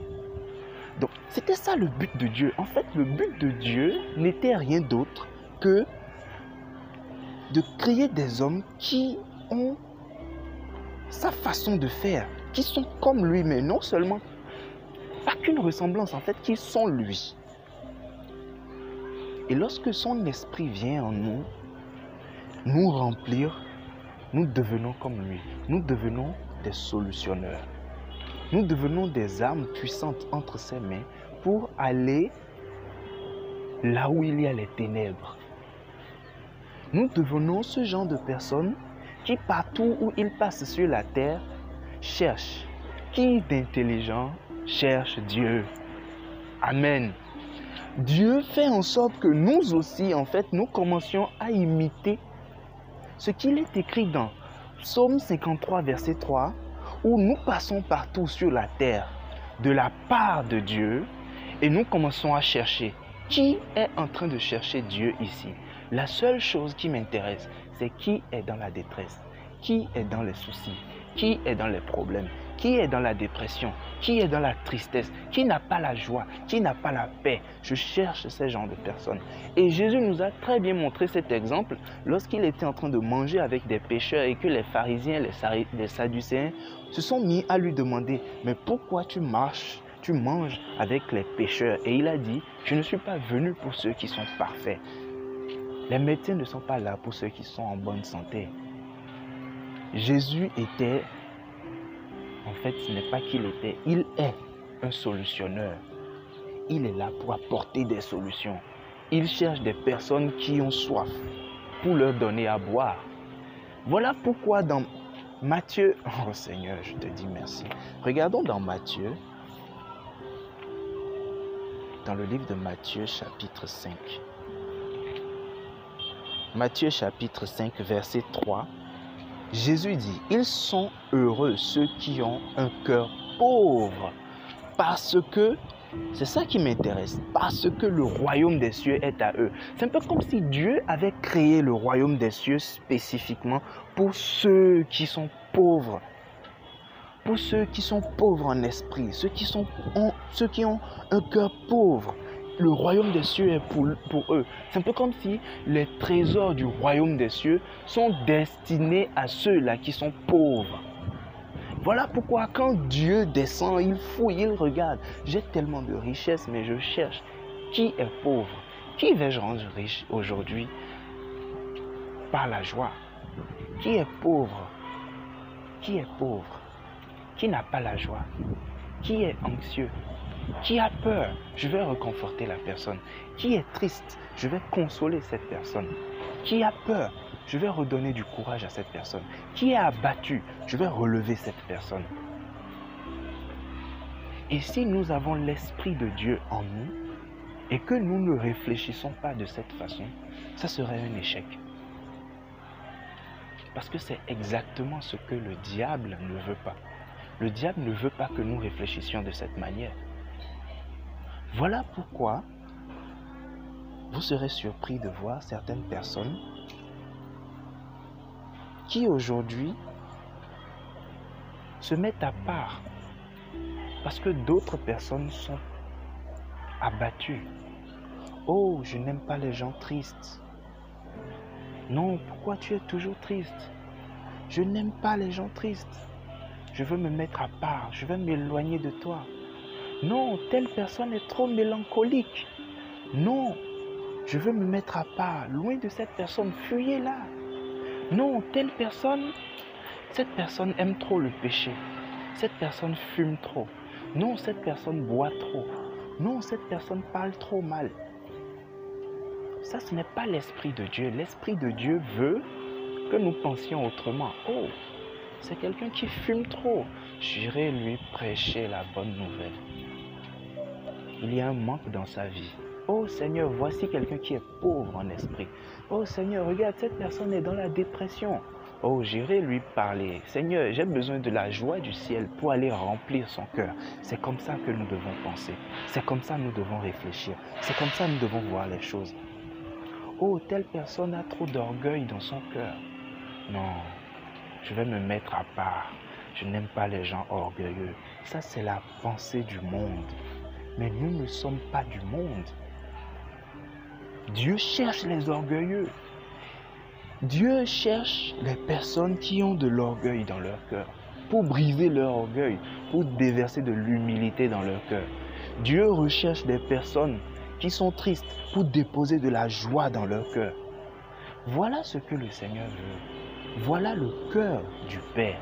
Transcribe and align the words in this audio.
Donc, 1.01 1.11
c'était 1.29 1.55
ça 1.55 1.77
le 1.77 1.87
but 1.87 2.17
de 2.17 2.27
Dieu. 2.27 2.53
En 2.59 2.65
fait, 2.65 2.87
le 2.95 3.05
but 3.05 3.39
de 3.41 3.51
Dieu 3.51 3.95
n'était 4.17 4.57
rien 4.57 4.81
d'autre 4.81 5.27
que 5.61 5.85
de 7.53 7.63
créer 7.79 8.09
des 8.09 8.43
hommes 8.43 8.63
qui 8.79 9.19
ont 9.51 9.77
sa 11.11 11.31
façon 11.31 11.77
de 11.77 11.89
faire, 11.89 12.29
qui 12.53 12.63
sont 12.63 12.85
comme 13.01 13.25
lui, 13.25 13.43
mais 13.43 13.63
non 13.63 13.81
seulement, 13.81 14.21
pas 15.25 15.35
qu'une 15.37 15.59
ressemblance, 15.59 16.15
en 16.15 16.21
fait, 16.21 16.37
qui 16.43 16.57
sont 16.57 16.87
lui. 16.87 17.35
Et 19.49 19.55
lorsque 19.55 19.95
son 19.95 20.27
esprit 20.27 20.69
vient 20.69 21.05
en 21.05 21.13
nous, 21.13 21.43
nous 22.67 22.91
remplir, 22.91 23.65
nous 24.35 24.47
devenons 24.47 24.93
comme 25.01 25.23
lui. 25.23 25.41
Nous 25.69 25.83
devenons 25.83 26.35
des 26.65 26.73
solutionneurs. 26.73 27.65
Nous 28.51 28.65
devenons 28.65 29.09
des 29.09 29.43
armes 29.43 29.67
puissantes 29.75 30.27
entre 30.33 30.59
ses 30.59 30.81
mains 30.81 31.05
pour 31.43 31.69
aller 31.77 32.31
là 33.83 34.09
où 34.09 34.25
il 34.25 34.41
y 34.41 34.47
a 34.47 34.55
les 34.55 34.69
ténèbres. 34.69 35.37
Nous 36.95 37.09
devenons 37.09 37.63
ce 37.63 37.85
genre 37.85 38.07
de 38.07 38.17
personnes 38.17 38.75
qui 39.25 39.37
partout 39.47 39.97
où 40.01 40.13
ils 40.17 40.31
passent 40.39 40.65
sur 40.65 40.89
la 40.89 41.03
terre 41.03 41.43
cherchent. 42.01 42.67
Qui 43.13 43.43
d'intelligent 43.43 44.31
cherche 44.65 45.19
Dieu 45.29 45.67
Amen. 46.63 47.13
Dieu 47.99 48.41
fait 48.41 48.69
en 48.69 48.81
sorte 48.81 49.19
que 49.19 49.29
nous 49.29 49.75
aussi, 49.75 50.15
en 50.15 50.25
fait, 50.25 50.47
nous 50.53 50.67
commencions 50.67 51.29
à 51.39 51.51
imiter 51.51 52.19
ce 53.19 53.31
qu'il 53.31 53.59
est 53.59 53.77
écrit 53.77 54.11
dans 54.11 54.31
Psaume 54.79 55.19
53, 55.19 55.83
verset 55.83 56.15
3 56.15 56.55
où 57.05 57.21
nous 57.21 57.37
passons 57.47 57.83
partout 57.83 58.27
sur 58.27 58.51
la 58.51 58.69
terre 58.79 59.09
de 59.61 59.71
la 59.71 59.91
part 60.09 60.45
de 60.45 60.61
Dieu 60.61 61.05
et 61.63 61.71
nous 61.71 61.85
commençons 61.85 62.35
à 62.35 62.41
chercher. 62.41 62.95
Qui 63.29 63.59
est 63.77 63.91
en 63.97 64.07
train 64.07 64.29
de 64.29 64.39
chercher 64.39 64.83
Dieu 64.83 65.15
ici? 65.21 65.49
La 65.91 66.07
seule 66.07 66.41
chose 66.41 66.75
qui 66.75 66.89
m'intéresse, 66.89 67.49
c'est 67.79 67.91
qui 67.91 68.23
est 68.33 68.43
dans 68.43 68.57
la 68.57 68.71
détresse, 68.71 69.21
qui 69.61 69.89
est 69.95 70.05
dans 70.05 70.23
les 70.23 70.35
soucis, 70.35 70.79
qui 71.17 71.41
est 71.45 71.55
dans 71.55 71.67
les 71.67 71.81
problèmes, 71.81 72.29
qui 72.59 72.77
est 72.77 72.89
dans 72.89 73.01
la 73.01 73.15
dépression, 73.15 73.73
qui 74.01 74.19
est 74.21 74.29
dans 74.29 74.41
la 74.41 74.55
tristesse, 74.65 75.11
qui 75.31 75.45
n'a 75.45 75.61
pas 75.61 75.81
la 75.81 75.95
joie, 75.95 76.27
qui 76.47 76.61
n'a 76.61 76.75
pas 76.75 76.93
la 76.93 77.09
paix? 77.23 77.41
Je 77.63 77.75
cherche 77.75 78.29
ces 78.29 78.49
gens 78.51 78.67
de 78.67 78.75
personnes. 78.75 79.21
Et 79.57 79.71
Jésus 79.71 80.01
nous 80.01 80.21
a 80.21 80.31
très 80.43 80.61
bien 80.61 80.75
montré 80.75 81.07
cet 81.07 81.33
exemple 81.33 81.79
lorsqu'il 82.05 82.45
était 82.45 82.67
en 82.67 82.73
train 82.75 82.91
de 82.91 82.99
manger 82.99 83.39
avec 83.39 83.67
des 83.67 83.79
pécheurs 83.79 84.25
et 84.25 84.35
que 84.35 84.49
les 84.49 84.65
pharisiens, 84.65 85.21
les 85.21 85.87
sadducéens 85.87 86.51
se 86.91 87.01
sont 87.01 87.21
mis 87.21 87.45
à 87.49 87.57
lui 87.57 87.73
demander, 87.73 88.21
mais 88.45 88.55
pourquoi 88.55 89.05
tu 89.05 89.21
marches? 89.21 89.81
Tu 90.01 90.13
manges 90.13 90.61
avec 90.79 91.11
les 91.11 91.25
pécheurs. 91.37 91.77
Et 91.85 91.97
il 91.97 92.07
a 92.07 92.17
dit, 92.17 92.41
je 92.65 92.77
ne 92.77 92.83
suis 92.83 92.99
pas 92.99 93.19
venu 93.19 93.53
pour 93.55 93.75
ceux 93.75 93.93
qui 93.93 94.07
sont 94.07 94.23
parfaits. 94.39 94.79
Les 95.91 95.99
médecins 95.99 96.35
ne 96.35 96.45
sont 96.45 96.61
pas 96.61 96.79
là 96.79 96.97
pour 97.03 97.13
ceux 97.13 97.29
qui 97.29 97.43
sont 97.43 97.63
en 97.63 97.77
bonne 97.77 98.05
santé. 98.05 98.49
Jésus 99.95 100.51
était 100.57 101.03
en 102.49 102.55
fait, 102.63 102.75
ce 102.87 102.93
n'est 102.93 103.11
pas 103.11 103.21
qu'il 103.21 103.45
était, 103.45 103.77
il 103.85 104.07
est 104.17 104.35
un 104.83 104.91
solutionneur. 104.91 105.77
Il 106.71 106.87
est 106.87 106.93
là 106.93 107.11
pour 107.21 107.35
apporter 107.35 107.85
des 107.85 108.01
solutions. 108.01 108.59
Il 109.11 109.27
cherche 109.27 109.61
des 109.61 109.75
personnes 109.75 110.33
qui 110.37 110.61
ont 110.61 110.71
soif 110.71 111.09
pour 111.83 111.95
leur 111.95 112.15
donner 112.15 112.47
à 112.47 112.59
boire. 112.59 112.97
Voilà 113.87 114.15
pourquoi 114.23 114.63
dans 114.63 114.83
Matthieu, 115.43 115.97
oh 116.27 116.33
Seigneur, 116.33 116.79
je 116.83 116.95
te 116.95 117.07
dis 117.07 117.27
merci. 117.27 117.65
Regardons 118.03 118.43
dans 118.43 118.61
Matthieu, 118.61 119.13
dans 122.07 122.15
le 122.15 122.25
livre 122.25 122.47
de 122.47 122.55
Matthieu 122.55 123.07
chapitre 123.07 123.69
5. 123.69 123.93
Matthieu 126.55 126.89
chapitre 126.91 127.47
5 127.47 127.81
verset 127.81 128.25
3 128.33 128.67
Jésus 129.53 129.97
dit, 129.97 130.21
ils 130.31 130.45
sont 130.45 130.91
heureux 131.13 131.57
ceux 131.57 131.87
qui 131.99 132.21
ont 132.21 132.41
un 132.59 132.71
cœur 132.85 133.09
pauvre, 133.39 134.13
parce 134.77 135.17
que, 135.31 135.57
c'est 136.13 136.27
ça 136.27 136.45
qui 136.45 136.59
m'intéresse, 136.59 137.19
parce 137.33 137.67
que 137.79 137.87
le 137.87 138.05
royaume 138.05 138.59
des 138.59 138.73
cieux 138.73 139.03
est 139.03 139.23
à 139.23 139.33
eux. 139.39 139.51
C'est 139.77 139.87
un 139.87 139.89
peu 139.89 140.01
comme 140.01 140.21
si 140.21 140.43
Dieu 140.43 140.83
avait 140.87 141.15
créé 141.23 141.63
le 141.63 141.73
royaume 141.73 142.19
des 142.19 142.31
cieux 142.31 142.59
spécifiquement 142.59 143.63
pour 143.97 144.15
ceux 144.15 144.85
qui 144.91 145.07
sont 145.07 145.31
pauvres. 145.55 146.03
Pour 147.25 147.39
ceux 147.39 147.65
qui 147.67 147.81
sont 147.81 148.03
pauvres 148.19 148.47
en 148.47 148.63
esprit, 148.63 149.09
ceux 149.13 149.31
qui, 149.31 149.45
sont, 149.45 149.67
ceux 150.33 150.49
qui 150.49 150.67
ont 150.67 150.79
un 151.11 151.23
cœur 151.23 151.51
pauvre 151.71 152.15
le 152.59 152.71
royaume 152.71 153.13
des 153.13 153.23
cieux 153.23 153.53
est 153.53 153.61
pour, 153.61 154.35
eux. 154.35 154.45
C'est 154.71 154.79
un 154.79 154.83
peu 154.83 154.93
comme 154.93 155.13
si 155.13 155.41
les 155.67 155.87
trésors 155.99 156.55
du 156.55 156.65
royaume 156.65 157.17
des 157.17 157.29
cieux 157.29 157.61
sont 157.87 158.13
destinés 158.27 159.09
à 159.17 159.27
ceux-là 159.27 159.77
qui 159.77 159.93
sont 159.93 160.13
pauvres. 160.27 160.81
Voilà 161.83 162.09
pourquoi 162.09 162.49
quand 162.53 162.75
Dieu 162.89 163.25
descend, 163.27 163.81
il 163.81 163.97
fouille, 163.97 164.43
il 164.43 164.53
regarde. 164.53 164.99
J'ai 165.25 165.43
tellement 165.43 165.83
de 165.83 165.95
richesses, 165.95 166.49
mais 166.49 166.65
je 166.65 166.79
cherche 166.79 167.23
qui 167.73 167.95
est 167.99 168.23
pauvre. 168.23 168.49
Qui 168.97 169.15
vais-je 169.15 169.39
rendre 169.39 169.63
riche 169.77 170.05
aujourd'hui 170.11 170.67
par 172.33 172.49
la 172.49 172.63
joie? 172.63 172.91
Qui 173.81 173.97
est 173.97 174.07
pauvre? 174.21 174.69
Qui 175.81 175.99
est 175.99 176.07
pauvre? 176.19 176.61
Qui 177.37 177.49
n'a 177.49 177.63
pas 177.63 177.81
la 177.81 177.97
joie? 177.97 178.25
Qui 179.03 179.23
est 179.23 179.37
anxieux? 179.45 179.91
Qui 180.63 180.79
a 180.79 180.91
peur, 181.03 181.31
je 181.57 181.69
vais 181.69 181.83
reconforter 181.83 182.47
la 182.47 182.57
personne. 182.57 182.99
Qui 183.37 183.55
est 183.55 183.65
triste, 183.73 184.19
je 184.37 184.49
vais 184.49 184.61
consoler 184.71 185.21
cette 185.21 185.49
personne. 185.49 185.89
Qui 186.45 186.63
a 186.63 186.73
peur, 186.87 187.13
je 187.47 187.59
vais 187.59 187.69
redonner 187.69 188.13
du 188.13 188.25
courage 188.25 188.65
à 188.65 188.69
cette 188.69 188.89
personne. 188.89 189.23
Qui 189.55 189.73
est 189.73 189.77
abattu, 189.77 190.43
je 190.67 190.77
vais 190.77 190.87
relever 190.87 191.37
cette 191.37 191.61
personne. 191.67 192.05
Et 194.51 194.61
si 194.61 194.87
nous 194.87 195.11
avons 195.13 195.35
l'Esprit 195.35 195.95
de 195.95 196.09
Dieu 196.09 196.41
en 196.51 196.63
nous 196.63 196.91
et 197.71 197.79
que 197.81 197.95
nous 197.95 198.19
ne 198.19 198.39
réfléchissons 198.39 199.13
pas 199.21 199.35
de 199.35 199.45
cette 199.45 199.73
façon, 199.73 200.05
ça 200.57 200.69
serait 200.69 201.01
un 201.01 201.17
échec. 201.19 201.45
Parce 203.75 203.91
que 203.91 203.99
c'est 203.99 204.19
exactement 204.27 205.01
ce 205.03 205.17
que 205.17 205.35
le 205.35 205.55
diable 205.57 206.19
ne 206.21 206.39
veut 206.41 206.57
pas. 206.65 206.77
Le 207.41 207.51
diable 207.51 207.83
ne 207.83 207.93
veut 207.93 208.11
pas 208.11 208.29
que 208.29 208.43
nous 208.43 208.59
réfléchissions 208.59 209.23
de 209.23 209.31
cette 209.31 209.57
manière. 209.59 209.93
Voilà 211.55 211.85
pourquoi 211.95 212.43
vous 214.13 214.21
serez 214.21 214.49
surpris 214.49 214.99
de 214.99 215.09
voir 215.09 215.43
certaines 215.43 215.83
personnes 215.83 216.39
qui 218.87 219.07
aujourd'hui 219.07 219.75
se 221.81 221.95
mettent 221.95 222.23
à 222.23 222.33
part 222.47 222.81
parce 224.05 224.21
que 224.21 224.31
d'autres 224.31 224.77
personnes 224.77 225.31
sont 225.31 225.59
abattues. 226.81 227.47
Oh, 228.47 228.81
je 228.83 228.97
n'aime 228.97 229.21
pas 229.21 229.37
les 229.37 229.53
gens 229.53 229.73
tristes. 229.73 230.41
Non, 231.91 232.19
pourquoi 232.29 232.57
tu 232.57 232.75
es 232.75 232.81
toujours 232.81 233.19
triste? 233.21 233.71
Je 234.49 234.63
n'aime 234.63 234.93
pas 234.93 235.17
les 235.17 235.31
gens 235.31 235.49
tristes. 235.55 236.09
Je 236.73 236.85
veux 236.85 236.97
me 236.97 237.11
mettre 237.11 237.43
à 237.43 237.49
part, 237.61 237.93
je 237.93 238.07
veux 238.07 238.17
m'éloigner 238.17 238.79
de 238.79 238.91
toi. 238.91 239.25
Non, 240.03 240.39
telle 240.51 240.69
personne 240.69 241.13
est 241.13 241.27
trop 241.27 241.49
mélancolique. 241.49 242.47
Non, 243.15 243.57
je 244.27 244.39
veux 244.39 244.53
me 244.53 244.65
mettre 244.65 244.97
à 244.97 245.05
part, 245.17 245.49
loin 245.49 245.77
de 245.77 245.89
cette 245.89 246.11
personne, 246.17 246.53
fuyez-la. 246.69 247.17
Non, 248.13 248.41
telle 248.53 248.71
personne, 248.79 249.33
cette 250.13 250.29
personne 250.37 250.73
aime 250.79 250.97
trop 250.99 251.19
le 251.19 251.31
péché. 251.43 251.73
Cette 252.35 252.53
personne 252.61 252.95
fume 253.17 253.37
trop. 253.39 253.67
Non, 254.15 254.37
cette 254.37 254.63
personne 254.63 255.05
boit 255.05 255.33
trop. 255.41 255.67
Non, 256.21 256.41
cette 256.43 256.69
personne 256.69 257.03
parle 257.13 257.33
trop 257.33 257.61
mal. 257.61 257.91
Ça, 259.63 259.81
ce 259.81 259.95
n'est 259.95 260.07
pas 260.15 260.27
l'Esprit 260.27 260.73
de 260.73 260.85
Dieu. 260.87 261.11
L'Esprit 261.11 261.57
de 261.57 261.71
Dieu 261.73 262.01
veut 262.17 262.41
que 263.11 263.17
nous 263.17 263.33
pensions 263.43 263.85
autrement. 263.85 264.31
Oh, 264.49 264.67
c'est 265.41 265.59
quelqu'un 265.59 265.91
qui 265.91 266.07
fume 266.07 266.47
trop. 266.47 266.85
J'irai 267.21 267.73
lui 267.73 267.99
prêcher 268.13 268.69
la 268.69 268.85
bonne 268.95 269.17
nouvelle. 269.17 269.88
Il 271.21 271.35
y 271.35 271.41
a 271.41 271.49
un 271.49 271.53
manque 271.53 271.91
dans 271.91 272.07
sa 272.07 272.27
vie. 272.27 272.55
Oh 272.87 273.09
Seigneur, 273.09 273.51
voici 273.51 273.89
quelqu'un 273.89 274.19
qui 274.19 274.35
est 274.35 274.43
pauvre 274.61 274.97
en 274.97 275.11
esprit. 275.11 275.49
Oh 275.91 276.05
Seigneur, 276.05 276.47
regarde, 276.47 276.77
cette 276.77 276.97
personne 276.97 277.33
est 277.33 277.41
dans 277.41 277.55
la 277.55 277.69
dépression. 277.69 278.41
Oh, 278.85 279.03
j'irai 279.03 279.41
lui 279.41 279.61
parler. 279.75 280.23
Seigneur, 280.27 280.73
j'ai 280.73 280.85
besoin 280.85 281.19
de 281.19 281.31
la 281.31 281.51
joie 281.51 281.81
du 281.81 281.93
ciel 281.93 282.29
pour 282.39 282.53
aller 282.53 282.71
remplir 282.71 283.29
son 283.29 283.43
cœur. 283.57 283.75
C'est 284.03 284.21
comme 284.21 284.39
ça 284.39 284.55
que 284.65 284.71
nous 284.71 284.87
devons 284.87 285.15
penser. 285.25 285.55
C'est 285.89 286.05
comme 286.05 286.23
ça 286.23 286.37
que 286.37 286.43
nous 286.43 286.53
devons 286.53 286.79
réfléchir. 286.79 287.35
C'est 287.63 287.77
comme 287.77 287.89
ça 287.89 288.07
que 288.07 288.13
nous 288.13 288.21
devons 288.21 288.41
voir 288.43 288.69
les 288.69 288.81
choses. 288.81 289.13
Oh, 290.21 290.39
telle 290.49 290.65
personne 290.65 291.15
a 291.15 291.25
trop 291.25 291.47
d'orgueil 291.47 292.05
dans 292.05 292.21
son 292.21 292.41
cœur. 292.53 292.75
Non, 293.51 293.75
je 294.63 294.73
vais 294.73 294.85
me 294.85 295.01
mettre 295.01 295.35
à 295.35 295.45
part. 295.57 295.93
Je 296.35 296.45
n'aime 296.45 296.69
pas 296.77 296.87
les 296.87 297.05
gens 297.05 297.27
orgueilleux. 297.31 297.95
Ça, 298.23 298.41
c'est 298.41 298.63
la 298.63 298.81
pensée 299.03 299.43
du 299.43 299.61
monde. 299.61 300.05
Mais 300.79 300.91
nous 300.91 301.11
ne 301.11 301.27
sommes 301.27 301.59
pas 301.73 301.85
du 301.85 302.01
monde. 302.07 302.45
Dieu 304.35 304.57
cherche 304.57 305.05
les 305.05 305.29
orgueilleux. 305.29 305.89
Dieu 307.23 307.65
cherche 307.65 308.35
les 308.43 308.55
personnes 308.55 309.19
qui 309.19 309.43
ont 309.43 309.55
de 309.55 309.67
l'orgueil 309.67 310.25
dans 310.25 310.39
leur 310.39 310.65
cœur 310.69 310.87
pour 311.31 311.43
briser 311.45 311.89
leur 311.89 312.17
orgueil, 312.17 312.59
pour 312.91 313.05
déverser 313.05 313.63
de 313.63 313.73
l'humilité 313.73 314.49
dans 314.49 314.63
leur 314.63 314.85
cœur. 314.87 315.07
Dieu 315.65 315.91
recherche 315.91 316.45
des 316.47 316.59
personnes 316.59 317.19
qui 317.59 317.71
sont 317.71 317.91
tristes 317.91 318.25
pour 318.55 318.65
déposer 318.65 319.19
de 319.19 319.29
la 319.29 319.49
joie 319.49 319.91
dans 319.91 320.07
leur 320.07 320.31
cœur. 320.33 320.55
Voilà 321.47 321.83
ce 321.83 321.99
que 321.99 322.15
le 322.15 322.31
Seigneur 322.31 322.69
veut. 322.69 323.63
Voilà 323.63 323.95
le 323.95 324.11
cœur 324.33 324.63
du 324.89 324.99
Père. 325.15 325.41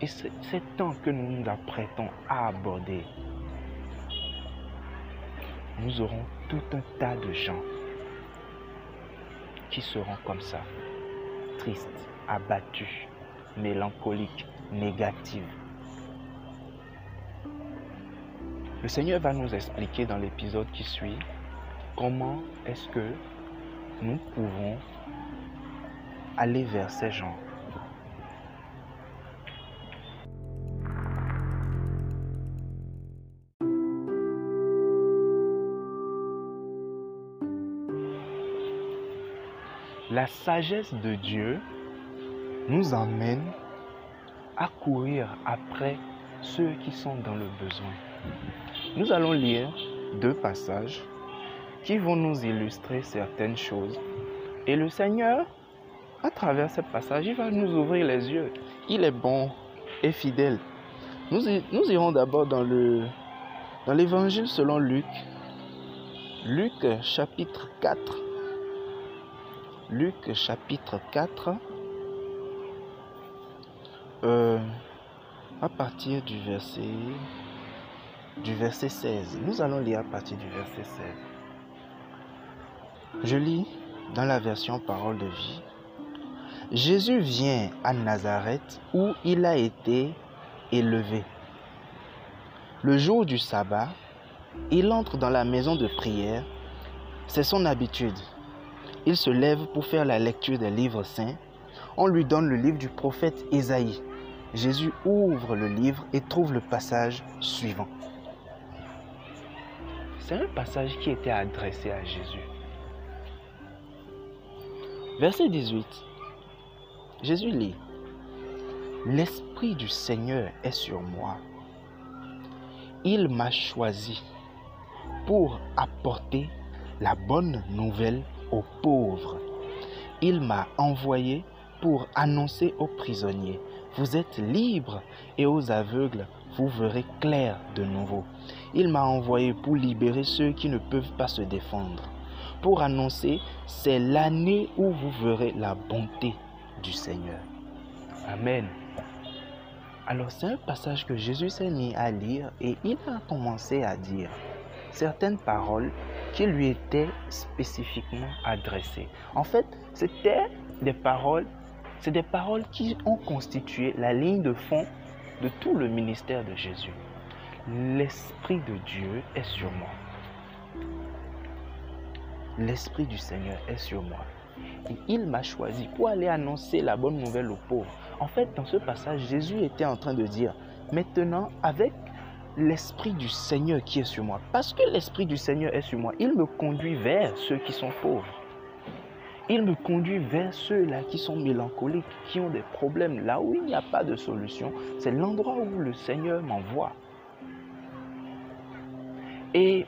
Et 0.00 0.06
c'est 0.06 0.76
temps 0.76 0.94
que 1.02 1.10
nous 1.10 1.38
nous 1.38 1.48
apprêtons 1.48 2.08
à 2.28 2.48
aborder. 2.48 3.04
Nous 5.80 6.00
aurons 6.00 6.24
tout 6.48 6.62
un 6.72 6.82
tas 6.98 7.16
de 7.16 7.32
gens 7.32 7.60
qui 9.70 9.80
seront 9.80 10.16
comme 10.24 10.40
ça, 10.40 10.60
tristes, 11.58 12.08
abattus, 12.28 13.08
mélancoliques, 13.56 14.46
négatifs. 14.70 15.42
Le 18.82 18.88
Seigneur 18.88 19.20
va 19.20 19.32
nous 19.32 19.52
expliquer 19.54 20.06
dans 20.06 20.18
l'épisode 20.18 20.70
qui 20.72 20.84
suit 20.84 21.18
comment 21.96 22.42
est-ce 22.66 22.88
que 22.90 23.12
nous 24.00 24.18
pouvons 24.34 24.76
aller 26.36 26.64
vers 26.64 26.90
ces 26.90 27.10
gens. 27.10 27.36
La 40.14 40.28
sagesse 40.28 40.94
de 41.02 41.16
Dieu 41.16 41.58
nous 42.68 42.94
emmène 42.94 43.50
à 44.56 44.68
courir 44.68 45.36
après 45.44 45.96
ceux 46.40 46.70
qui 46.84 46.92
sont 46.92 47.16
dans 47.16 47.34
le 47.34 47.46
besoin. 47.60 47.90
Nous 48.96 49.10
allons 49.10 49.32
lire 49.32 49.74
deux 50.20 50.34
passages 50.34 51.02
qui 51.82 51.98
vont 51.98 52.14
nous 52.14 52.44
illustrer 52.44 53.02
certaines 53.02 53.56
choses. 53.56 53.98
Et 54.68 54.76
le 54.76 54.88
Seigneur, 54.88 55.46
à 56.22 56.30
travers 56.30 56.70
ces 56.70 56.82
passages, 56.82 57.26
il 57.26 57.34
va 57.34 57.50
nous 57.50 57.76
ouvrir 57.76 58.06
les 58.06 58.30
yeux. 58.30 58.52
Il 58.88 59.02
est 59.02 59.10
bon 59.10 59.50
et 60.04 60.12
fidèle. 60.12 60.60
Nous, 61.32 61.90
irons 61.90 62.12
d'abord 62.12 62.46
dans 62.46 62.62
dans 62.62 63.94
l'évangile 63.94 64.46
selon 64.46 64.78
Luc. 64.78 65.06
Luc 66.46 67.02
chapitre 67.02 67.68
4 67.80 68.33
Luc 69.96 70.34
chapitre 70.34 70.98
4, 71.12 71.54
euh, 74.24 74.58
à 75.62 75.68
partir 75.68 76.20
du 76.22 76.40
verset, 76.40 76.80
du 78.42 78.54
verset 78.56 78.88
16. 78.88 79.38
Nous 79.46 79.62
allons 79.62 79.78
lire 79.78 80.00
à 80.00 80.02
partir 80.02 80.36
du 80.36 80.48
verset 80.48 80.82
16. 80.82 81.06
Je 83.22 83.36
lis 83.36 83.68
dans 84.16 84.24
la 84.24 84.40
version 84.40 84.80
Parole 84.80 85.18
de 85.18 85.26
vie. 85.26 85.62
Jésus 86.72 87.20
vient 87.20 87.70
à 87.84 87.92
Nazareth 87.92 88.80
où 88.94 89.12
il 89.24 89.44
a 89.44 89.56
été 89.56 90.12
élevé. 90.72 91.22
Le 92.82 92.98
jour 92.98 93.24
du 93.24 93.38
sabbat, 93.38 93.90
il 94.72 94.90
entre 94.90 95.16
dans 95.18 95.30
la 95.30 95.44
maison 95.44 95.76
de 95.76 95.86
prière. 95.86 96.42
C'est 97.28 97.44
son 97.44 97.64
habitude 97.64 98.18
il 99.06 99.16
se 99.16 99.30
lève 99.30 99.66
pour 99.66 99.84
faire 99.84 100.04
la 100.04 100.18
lecture 100.18 100.58
des 100.58 100.70
livres 100.70 101.02
saints. 101.02 101.36
On 101.96 102.06
lui 102.06 102.24
donne 102.24 102.48
le 102.48 102.56
livre 102.56 102.78
du 102.78 102.88
prophète 102.88 103.44
Ésaïe. 103.52 104.02
Jésus 104.54 104.92
ouvre 105.04 105.56
le 105.56 105.68
livre 105.68 106.06
et 106.12 106.20
trouve 106.20 106.52
le 106.52 106.60
passage 106.60 107.22
suivant. 107.40 107.88
C'est 110.20 110.34
un 110.34 110.46
passage 110.54 110.98
qui 111.00 111.10
était 111.10 111.30
adressé 111.30 111.90
à 111.90 112.02
Jésus. 112.02 112.40
Verset 115.20 115.48
18. 115.48 115.86
Jésus 117.22 117.50
lit. 117.50 117.74
L'Esprit 119.06 119.74
du 119.74 119.88
Seigneur 119.88 120.50
est 120.62 120.72
sur 120.72 121.02
moi. 121.02 121.36
Il 123.04 123.28
m'a 123.28 123.50
choisi 123.50 124.22
pour 125.26 125.60
apporter 125.76 126.48
la 127.00 127.14
bonne 127.14 127.62
nouvelle 127.70 128.22
aux 128.54 128.64
pauvres. 128.82 129.38
Il 130.22 130.40
m'a 130.40 130.66
envoyé 130.78 131.44
pour 131.80 132.08
annoncer 132.14 132.74
aux 132.78 132.86
prisonniers, 132.86 133.60
vous 133.96 134.16
êtes 134.16 134.38
libres 134.38 135.02
et 135.36 135.46
aux 135.46 135.70
aveugles, 135.70 136.26
vous 136.56 136.68
verrez 136.68 137.04
clair 137.20 137.58
de 137.74 137.84
nouveau. 137.84 138.24
Il 138.72 138.88
m'a 138.88 139.04
envoyé 139.04 139.52
pour 139.52 139.76
libérer 139.76 140.24
ceux 140.24 140.52
qui 140.52 140.68
ne 140.68 140.78
peuvent 140.78 141.12
pas 141.18 141.28
se 141.28 141.42
défendre, 141.42 142.02
pour 142.62 142.80
annoncer, 142.80 143.40
c'est 143.66 143.98
l'année 143.98 144.70
où 144.78 144.90
vous 144.90 145.10
verrez 145.22 145.52
la 145.56 145.74
bonté 145.74 146.34
du 146.82 146.92
Seigneur. 146.92 147.40
Amen. 148.26 148.66
Alors 150.06 150.30
c'est 150.30 150.46
un 150.46 150.56
passage 150.56 151.06
que 151.06 151.16
Jésus 151.16 151.50
s'est 151.50 151.70
mis 151.70 151.94
à 151.94 152.10
lire 152.10 152.50
et 152.60 152.76
il 152.84 152.98
a 153.08 153.20
commencé 153.28 153.82
à 153.82 153.96
dire 153.96 154.30
certaines 154.92 155.38
paroles 155.38 155.90
qui 156.34 156.46
lui 156.46 156.68
étaient 156.68 157.08
spécifiquement 157.28 158.28
adressées. 158.44 159.08
En 159.34 159.44
fait, 159.44 159.66
c'était 159.92 160.46
des 160.82 160.92
paroles, 160.92 161.46
c'est 162.00 162.10
des 162.10 162.24
paroles 162.24 162.64
qui 162.72 162.96
ont 163.06 163.16
constitué 163.16 163.94
la 163.96 164.12
ligne 164.12 164.42
de 164.42 164.52
fond 164.52 164.84
de 165.42 165.48
tout 165.60 165.74
le 165.74 165.88
ministère 165.88 166.44
de 166.44 166.54
Jésus. 166.56 166.92
L'Esprit 167.68 168.58
de 168.68 168.76
Dieu 168.84 169.22
est 169.36 169.44
sur 169.44 169.70
moi. 169.72 169.88
L'Esprit 172.58 173.06
du 173.06 173.16
Seigneur 173.16 173.58
est 173.68 173.78
sur 173.78 174.02
moi. 174.02 174.24
Et 174.90 174.96
il 175.08 175.26
m'a 175.26 175.42
choisi 175.42 175.88
pour 175.96 176.08
aller 176.08 176.28
annoncer 176.28 176.80
la 176.80 176.96
bonne 176.96 177.18
nouvelle 177.18 177.50
aux 177.50 177.58
pauvres. 177.68 177.90
En 178.20 178.26
fait, 178.26 178.48
dans 178.54 178.66
ce 178.66 178.76
passage, 178.76 179.20
Jésus 179.28 179.62
était 179.62 179.84
en 179.84 179.96
train 179.96 180.14
de 180.14 180.26
dire, 180.26 180.54
maintenant, 180.92 181.48
avec 181.62 181.92
l'Esprit 182.56 183.12
du 183.12 183.28
Seigneur 183.28 183.82
qui 183.82 184.00
est 184.00 184.04
sur 184.04 184.24
moi, 184.24 184.40
parce 184.52 184.72
que 184.72 184.82
l'Esprit 184.92 185.26
du 185.26 185.36
Seigneur 185.36 185.74
est 185.74 185.82
sur 185.82 185.98
moi, 185.98 186.12
il 186.18 186.34
me 186.34 186.46
conduit 186.46 186.94
vers 186.94 187.36
ceux 187.36 187.58
qui 187.58 187.72
sont 187.72 187.90
pauvres. 188.00 188.24
Il 189.50 189.62
me 189.62 189.74
conduit 189.74 190.18
vers 190.18 190.54
ceux-là 190.54 191.02
qui 191.02 191.18
sont 191.18 191.36
mélancoliques, 191.36 192.04
qui 192.28 192.40
ont 192.40 192.48
des 192.48 192.62
problèmes, 192.72 193.26
là 193.26 193.40
où 193.40 193.54
il 193.54 193.64
n'y 193.64 193.74
a 193.74 193.82
pas 193.82 194.02
de 194.02 194.16
solution. 194.16 194.72
C'est 194.98 195.10
l'endroit 195.10 195.56
où 195.56 195.78
le 195.78 195.92
Seigneur 195.92 196.42
m'envoie. 196.42 196.92
Et 199.52 199.84